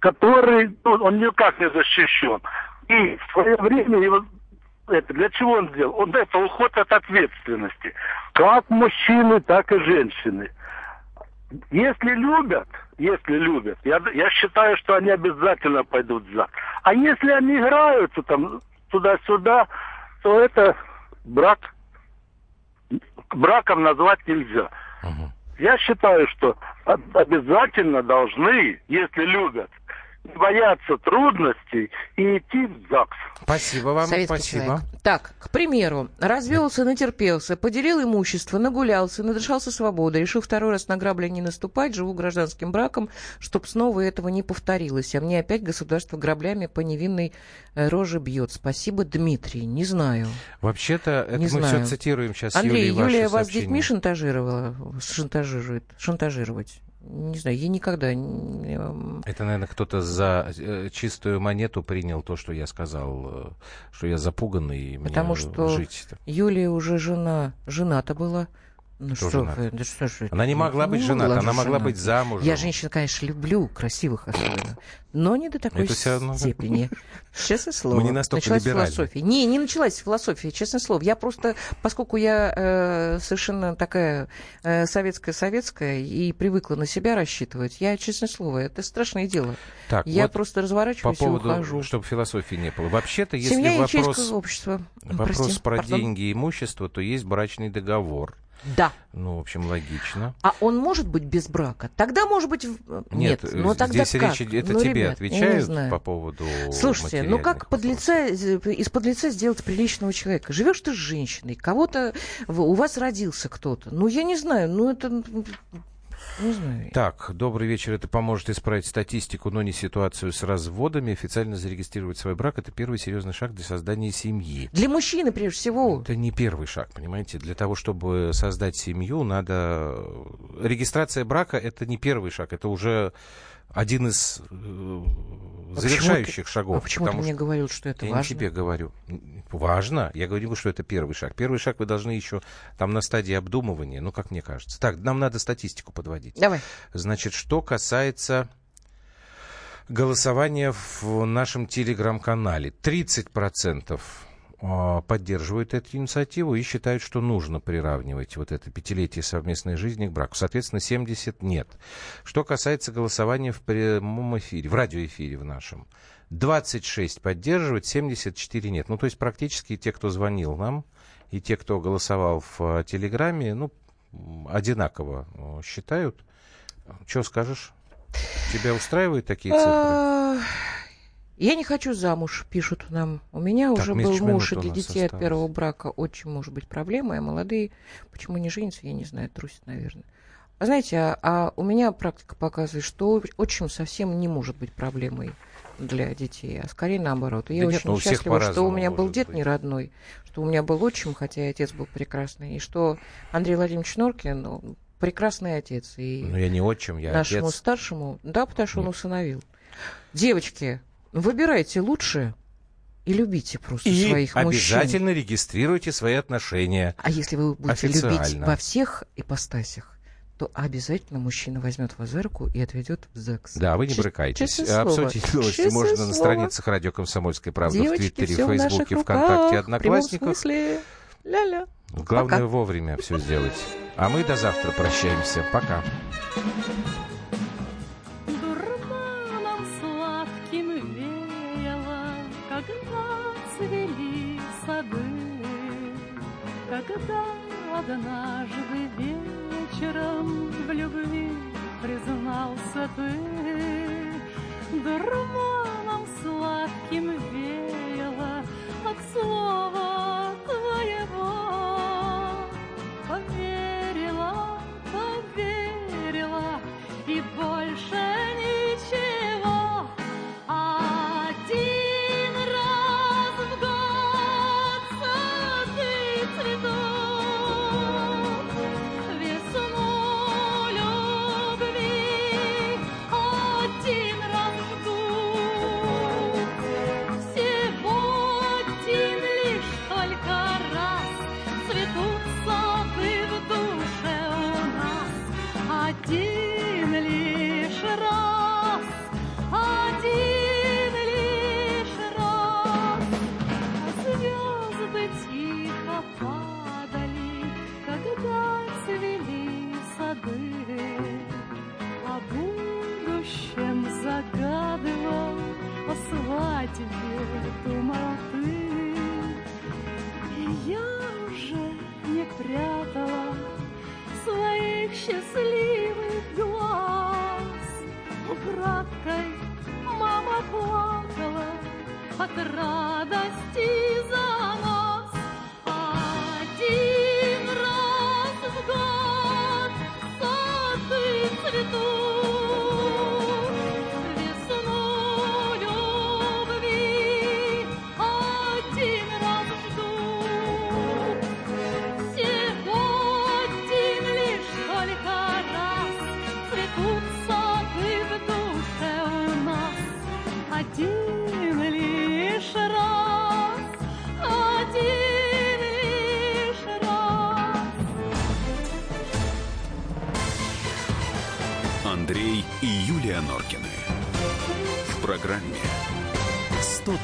который 0.00 0.74
ну, 0.84 0.92
он 0.94 1.18
никак 1.20 1.58
не 1.60 1.70
защищен. 1.70 2.40
И 2.88 3.16
в 3.16 3.32
свое 3.32 3.56
время 3.56 3.98
его 3.98 4.24
это 4.90 5.12
для 5.14 5.28
чего 5.30 5.52
он 5.52 5.68
сделал? 5.70 5.94
Он 5.98 6.14
это 6.14 6.38
уход 6.38 6.76
от 6.76 6.90
ответственности. 6.92 7.94
Как 8.32 8.68
мужчины, 8.70 9.40
так 9.40 9.70
и 9.72 9.78
женщины. 9.80 10.50
Если 11.70 12.10
любят, 12.10 12.68
если 12.98 13.38
любят, 13.38 13.78
я, 13.84 14.00
я 14.14 14.30
считаю, 14.30 14.76
что 14.76 14.94
они 14.94 15.10
обязательно 15.10 15.82
пойдут 15.84 16.24
за. 16.32 16.46
А 16.82 16.94
если 16.94 17.30
они 17.30 17.56
играются 17.56 18.22
там 18.22 18.60
туда-сюда, 18.90 19.66
то 20.22 20.40
это 20.40 20.76
брак 21.24 21.74
браком 23.34 23.82
назвать 23.82 24.26
нельзя. 24.26 24.68
Мгм. 25.02 25.30
Я 25.58 25.76
считаю, 25.78 26.26
что 26.28 26.56
обязательно 27.14 28.02
должны, 28.02 28.80
если 28.88 29.24
любят, 29.24 29.70
не 30.24 30.34
бояться 30.34 30.96
трудностей 31.04 31.90
и 32.16 32.38
идти 32.38 32.66
в 32.66 32.88
ЗАГС. 32.90 33.16
Спасибо 33.42 33.88
вам, 33.88 34.06
Советский 34.06 34.26
спасибо. 34.36 34.64
человек. 34.64 34.84
Так, 35.02 35.34
к 35.38 35.50
примеру, 35.50 36.08
развелся, 36.18 36.84
натерпелся, 36.84 37.56
поделил 37.56 38.02
имущество, 38.02 38.58
нагулялся, 38.58 39.22
надышался 39.22 39.70
свободой, 39.70 40.20
решил 40.20 40.40
второй 40.42 40.72
раз 40.72 40.88
на 40.88 40.96
грабли 40.96 41.28
не 41.28 41.40
наступать, 41.40 41.94
живу 41.94 42.12
гражданским 42.12 42.70
браком, 42.70 43.08
чтоб 43.38 43.66
снова 43.66 44.00
этого 44.00 44.28
не 44.28 44.42
повторилось. 44.42 45.14
А 45.14 45.20
мне 45.20 45.40
опять 45.40 45.62
государство 45.62 46.16
граблями 46.16 46.66
по 46.66 46.80
невинной 46.80 47.32
э, 47.74 47.88
роже 47.88 48.18
бьет. 48.18 48.52
Спасибо, 48.52 49.04
Дмитрий. 49.04 49.64
Не 49.64 49.84
знаю. 49.84 50.26
Вообще-то, 50.60 51.26
это 51.28 51.38
Не 51.38 51.44
мы 51.44 51.50
знаю. 51.50 51.84
все 51.84 51.96
цитируем 51.96 52.34
сейчас 52.34 52.56
Андрей, 52.56 52.90
ваши 52.90 53.10
Юлия 53.16 53.28
вас 53.28 53.48
детьми 53.48 53.80
шантажировала? 53.80 54.74
Шантажирует? 55.00 55.84
Шантажировать? 55.98 56.80
Не 57.02 57.38
знаю, 57.38 57.56
я 57.56 57.68
никогда... 57.68 58.12
эм, 58.12 59.22
Это, 59.24 59.44
наверное, 59.44 59.68
кто-то 59.68 60.02
за 60.02 60.52
э, 60.56 60.90
чистую 60.92 61.40
монету 61.40 61.82
принял 61.82 62.22
то, 62.22 62.36
что 62.36 62.52
я 62.52 62.66
сказал, 62.66 63.30
э, 63.32 63.50
что 63.90 64.06
я 64.06 64.18
запуганный, 64.18 64.78
и 64.78 64.98
мне 64.98 65.08
Потому 65.08 65.34
что 65.34 65.68
жить. 65.68 66.06
Юлия 66.26 66.68
уже 66.68 66.98
жена, 66.98 67.54
жена-то 67.66 68.14
была. 68.14 68.48
Ну 69.02 69.14
что 69.16 69.30
женат? 69.30 69.56
вы, 69.56 69.70
да 69.70 69.82
что 69.84 70.08
ж? 70.08 70.28
Она 70.30 70.44
не 70.44 70.54
могла 70.54 70.86
быть 70.86 71.00
Не 71.00 71.06
женатой, 71.06 71.34
же 71.36 71.40
она 71.40 71.52
могла 71.54 71.78
женат. 71.78 71.82
быть 71.84 71.96
замужем. 71.96 72.46
Я 72.46 72.56
женщин, 72.56 72.90
конечно, 72.90 73.24
люблю, 73.24 73.66
красивых 73.68 74.28
особенно, 74.28 74.76
но 75.14 75.36
не 75.36 75.48
до 75.48 75.58
такой 75.58 75.88
равно- 76.04 76.36
степени. 76.36 76.90
Честное 77.46 77.72
слово. 77.72 77.96
Мы 77.96 78.02
не 78.04 78.10
настолько 78.10 78.44
началась 78.50 78.64
либеральны. 78.66 78.86
философия. 78.94 79.22
Не, 79.22 79.46
не 79.46 79.58
началась 79.58 79.96
философия, 79.96 80.50
честное 80.52 80.80
слово. 80.80 81.00
Я 81.02 81.16
просто, 81.16 81.54
поскольку 81.80 82.16
я 82.18 82.52
э, 82.54 83.18
совершенно 83.20 83.74
такая 83.74 84.28
э, 84.64 84.84
советская-советская 84.86 86.00
и 86.00 86.32
привыкла 86.32 86.74
на 86.76 86.86
себя 86.86 87.14
рассчитывать, 87.14 87.76
я, 87.80 87.96
честное 87.96 88.28
слово, 88.28 88.58
это 88.58 88.82
страшное 88.82 89.26
дело. 89.26 89.54
Так, 89.88 90.06
я 90.06 90.22
вот 90.24 90.32
просто 90.32 90.56
по 90.60 90.64
разворачиваюсь 90.64 91.16
и 91.16 91.24
поводу, 91.24 91.48
ухожу. 91.50 91.82
чтобы 91.82 92.04
философии 92.04 92.56
не 92.56 92.70
было. 92.70 92.88
Вообще-то, 92.88 93.36
если 93.36 93.54
Семья 93.54 93.78
вопрос, 93.78 94.30
общества. 94.30 94.82
вопрос 95.02 95.36
Прости, 95.38 95.60
про 95.62 95.76
пардон. 95.76 95.98
деньги 96.00 96.20
и 96.22 96.32
имущество, 96.32 96.88
то 96.88 97.00
есть 97.00 97.24
брачный 97.24 97.70
договор. 97.70 98.36
Да. 98.76 98.92
Ну, 99.12 99.36
в 99.36 99.40
общем, 99.40 99.66
логично. 99.66 100.34
А 100.42 100.54
он 100.60 100.76
может 100.76 101.08
быть 101.08 101.24
без 101.24 101.48
брака? 101.48 101.90
Тогда 101.96 102.26
может 102.26 102.48
быть... 102.50 102.64
в- 102.64 103.04
Нет, 103.10 103.42
Нет, 103.42 103.52
но 103.54 103.74
тогда 103.74 104.04
здесь 104.04 104.20
как? 104.20 104.38
речь, 104.38 104.40
это 104.52 104.72
Ну, 104.72 104.80
тебе 104.80 104.90
ребят, 104.92 105.12
отвечают 105.14 105.90
по 105.90 105.98
поводу 105.98 106.44
Слушайте, 106.72 107.22
ну 107.22 107.38
как 107.38 107.68
под 107.68 107.84
лица, 107.84 108.26
из 108.26 108.88
под 108.88 109.04
лица 109.04 109.30
сделать 109.30 109.64
приличного 109.64 110.12
человека? 110.12 110.52
Живешь 110.52 110.80
ты 110.80 110.92
с 110.92 110.96
женщиной, 110.96 111.54
кого-то, 111.54 112.14
у 112.46 112.74
вас 112.74 112.98
родился 112.98 113.48
кто-то. 113.48 113.94
Ну, 113.94 114.06
я 114.06 114.22
не 114.22 114.36
знаю, 114.36 114.70
ну 114.70 114.90
это... 114.90 115.22
ну. 116.38 116.90
Так, 116.92 117.30
добрый 117.34 117.68
вечер. 117.68 117.92
Это 117.92 118.08
поможет 118.08 118.50
исправить 118.50 118.86
статистику, 118.86 119.50
но 119.50 119.62
не 119.62 119.72
ситуацию 119.72 120.32
с 120.32 120.42
разводами. 120.42 121.12
Официально 121.12 121.56
зарегистрировать 121.56 122.18
свой 122.18 122.34
брак– 122.34 122.58
это 122.58 122.70
первый 122.70 122.98
серьезный 122.98 123.32
шаг 123.32 123.54
для 123.54 123.64
создания 123.64 124.12
семьи. 124.12 124.68
Для 124.72 124.88
мужчины, 124.88 125.32
прежде 125.32 125.58
всего. 125.58 126.00
Это 126.02 126.16
не 126.16 126.30
первый 126.30 126.66
шаг, 126.66 126.90
понимаете? 126.92 127.38
Для 127.38 127.54
того, 127.54 127.74
чтобы 127.74 128.30
создать 128.32 128.76
семью, 128.76 129.24
надо... 129.24 129.96
Регистрация 130.60 131.24
брака– 131.24 131.56
это 131.58 131.86
не 131.86 131.96
первый 131.96 132.30
шаг, 132.30 132.52
это 132.52 132.68
уже 132.68 133.12
один 133.72 134.08
из 134.08 134.40
э, 134.50 134.54
А 135.76 135.80
завершающих 135.80 136.46
ты- 136.46 136.50
шагов. 136.50 136.76
А 136.78 136.80
почему 136.80 137.06
ты 137.06 137.10
потому 137.10 137.22
мне 137.22 137.32
что- 137.32 137.38
говорил, 137.44 137.68
что 137.68 137.88
это 137.88 138.06
я 138.06 138.12
важно? 138.12 138.22
не 138.34 138.38
тебе 138.38 138.50
говорю. 138.50 138.92
Важно. 139.50 140.10
Я 140.14 140.26
говорю, 140.28 140.54
что 140.56 140.68
это 140.68 140.82
первый 140.82 141.14
шаг. 141.14 141.34
Первый 141.34 141.58
шаг 141.58 141.78
вы 141.80 141.86
должны 141.86 142.12
еще 142.12 142.40
там 142.78 142.92
на 142.92 143.00
стадии 143.00 143.34
обдумывания, 143.34 144.00
ну, 144.00 144.12
как 144.12 144.30
мне 144.30 144.42
кажется. 144.42 144.78
Так, 144.80 144.98
нам 144.98 145.18
надо 145.18 145.38
статистику 145.38 145.92
подводить. 145.92 146.36
Давай. 146.36 146.60
Значит, 146.94 147.32
что 147.32 147.60
касается 147.62 148.48
голосования 149.88 150.72
в 151.00 151.24
нашем 151.26 151.66
телеграм-канале. 151.66 152.70
30% 152.70 153.98
а, 153.98 153.98
поддерживают 154.60 155.72
эту 155.72 155.96
инициативу 155.96 156.54
и 156.54 156.62
считают, 156.62 157.02
что 157.02 157.20
нужно 157.20 157.60
приравнивать 157.60 158.36
вот 158.36 158.52
это 158.52 158.70
пятилетие 158.70 159.22
совместной 159.22 159.76
жизни 159.76 160.06
к 160.06 160.12
браку. 160.12 160.34
Соответственно, 160.34 160.80
70 160.80 161.42
нет. 161.42 161.68
Что 162.24 162.44
касается 162.44 162.92
голосования 162.92 163.52
в 163.52 163.60
прямом 163.60 164.36
эфире, 164.38 164.68
в 164.68 164.74
радиоэфире 164.74 165.38
в 165.38 165.44
нашем, 165.44 165.86
26 166.28 167.22
поддерживают, 167.22 167.86
74 167.86 168.70
нет. 168.70 168.88
Ну, 168.88 168.98
то 168.98 169.06
есть 169.06 169.18
практически 169.18 169.76
те, 169.76 169.92
кто 169.92 170.10
звонил 170.10 170.56
нам, 170.56 170.84
и 171.30 171.40
те, 171.40 171.56
кто 171.56 171.80
голосовал 171.80 172.40
в 172.40 172.60
а, 172.60 172.84
Телеграме, 172.84 173.54
ну, 173.54 173.72
одинаково 174.48 175.26
э, 175.34 175.62
считают. 175.64 176.24
Что 177.06 177.22
скажешь? 177.22 177.72
Тебя 178.52 178.74
устраивают 178.74 179.26
такие 179.26 179.54
цифры? 179.54 180.44
Я 181.40 181.54
не 181.54 181.64
хочу 181.64 181.94
замуж, 181.94 182.44
пишут 182.50 182.84
нам. 182.90 183.22
У 183.32 183.40
меня 183.40 183.70
Так, 183.70 183.78
уже 183.78 183.94
был 183.94 184.18
муж, 184.18 184.52
и 184.52 184.56
для 184.56 184.70
детей 184.70 185.00
от 185.00 185.04
осталось. 185.06 185.24
первого 185.24 185.48
брака 185.48 185.86
очень 185.86 186.30
может 186.30 186.52
быть 186.52 186.68
проблемой, 186.68 187.16
а 187.18 187.22
молодые 187.22 187.70
почему 188.12 188.36
не 188.36 188.50
женятся, 188.50 188.80
я 188.82 188.92
не 188.92 189.04
знаю, 189.04 189.30
трусят, 189.30 189.66
наверное. 189.66 190.04
А 190.58 190.66
знаете, 190.66 190.98
а, 190.98 191.18
а 191.22 191.52
у 191.56 191.64
меня 191.64 191.92
практика 191.92 192.36
показывает, 192.36 192.84
что 192.84 193.22
отчим 193.38 193.70
совсем 193.70 194.20
не 194.20 194.28
может 194.28 194.54
быть 194.56 194.70
проблемой 194.74 195.32
для 195.78 196.14
детей, 196.14 196.60
а 196.62 196.68
скорее 196.68 197.00
наоборот. 197.00 197.50
И 197.50 197.54
Я 197.54 197.64
Да 197.64 197.72
нет, 197.72 197.80
очень 197.80 197.90
ну, 197.90 197.98
счастлива, 198.00 198.40
что 198.42 198.60
у 198.66 198.70
меня 198.70 198.90
был 198.90 199.08
дед 199.08 199.28
быть. 199.28 199.36
не 199.36 199.42
родной, 199.42 199.92
что 200.26 200.42
у 200.42 200.44
меня 200.44 200.62
был 200.62 200.84
отчим, 200.84 201.14
хотя 201.14 201.46
и 201.46 201.50
отец 201.50 201.72
был 201.72 201.86
прекрасный, 201.86 202.56
и 202.56 202.58
что 202.58 202.98
Андрей 203.32 203.56
Владимирович 203.56 203.96
Норкин 203.96 204.42
ну, 204.42 204.76
прекрасный 204.98 205.56
отец. 205.56 205.94
И 205.96 206.22
Ну, 206.22 206.36
я 206.36 206.50
не 206.50 206.60
отчим, 206.60 206.98
я 206.98 207.14
нашему 207.14 207.46
отец. 207.46 207.56
старшему, 207.56 208.18
да, 208.22 208.44
потому 208.44 208.68
что 208.68 208.80
он 208.80 208.88
усыновил. 208.88 209.42
Девочки, 210.12 210.82
выбирайте 211.12 211.80
лучше 211.80 212.34
и 213.04 213.12
любите 213.12 213.58
просто 213.58 213.88
И 213.88 214.08
своих 214.08 214.34
мужчин. 214.34 214.48
обязательно 214.78 215.10
регистрируйте 215.10 215.92
свои 215.92 216.14
отношения. 216.14 216.94
А 216.98 217.10
если 217.10 217.36
вы 217.36 217.54
будете 217.54 217.86
любить 217.88 218.34
во 218.38 218.56
всех 218.56 219.04
ипостасях, 219.16 219.96
то 220.38 220.50
обязательно 220.54 221.18
мужчина 221.18 221.60
возьмет 221.60 221.98
вас 221.98 222.08
за 222.10 222.22
руку 222.22 222.48
и 222.54 222.60
отведет 222.62 223.08
в 223.12 223.18
ЗАГС. 223.18 223.56
Да, 223.56 223.76
вы 223.76 223.86
не 223.86 223.94
брыкайтесь. 223.94 224.56
честное 224.56 224.84
слово. 224.84 225.06
Обсудить 225.06 225.34
новости 225.34 225.56
Честное 225.56 225.72
можно 225.74 225.96
слово. 225.96 226.08
на 226.08 226.14
страницах 226.14 226.66
радио 226.68 226.92
«Комсомольская 226.92 227.52
правда» 227.52 227.78
Девочки, 227.78 228.08
в 228.08 228.14
Твиттере, 228.14 228.44
в 228.44 228.48
Фейсбуке, 228.48 228.96
ВКонтакте, 228.96 229.60
в 229.60 229.64
прямом 229.64 229.74
Одноклассниках. 229.74 230.44
Ля-ля. 231.24 231.66
Главное 231.92 232.38
Пока. 232.38 232.46
вовремя 232.46 232.96
все 232.96 233.18
сделать. 233.18 233.52
А 233.96 234.08
мы 234.08 234.24
до 234.24 234.36
завтра 234.36 234.70
прощаемся. 234.72 235.44
Пока. 235.52 235.82
Когда 246.86 247.24
однажды 247.76 248.88
вечером 248.96 250.50
в 250.50 250.70
любви 250.72 251.30
признался 251.82 252.88
ты. 252.96 253.10
Дурманом 254.72 256.06
сладким 256.22 257.10
веяло 257.32 258.42
от 258.84 258.96
слова 259.12 260.34
твоего. 260.46 261.29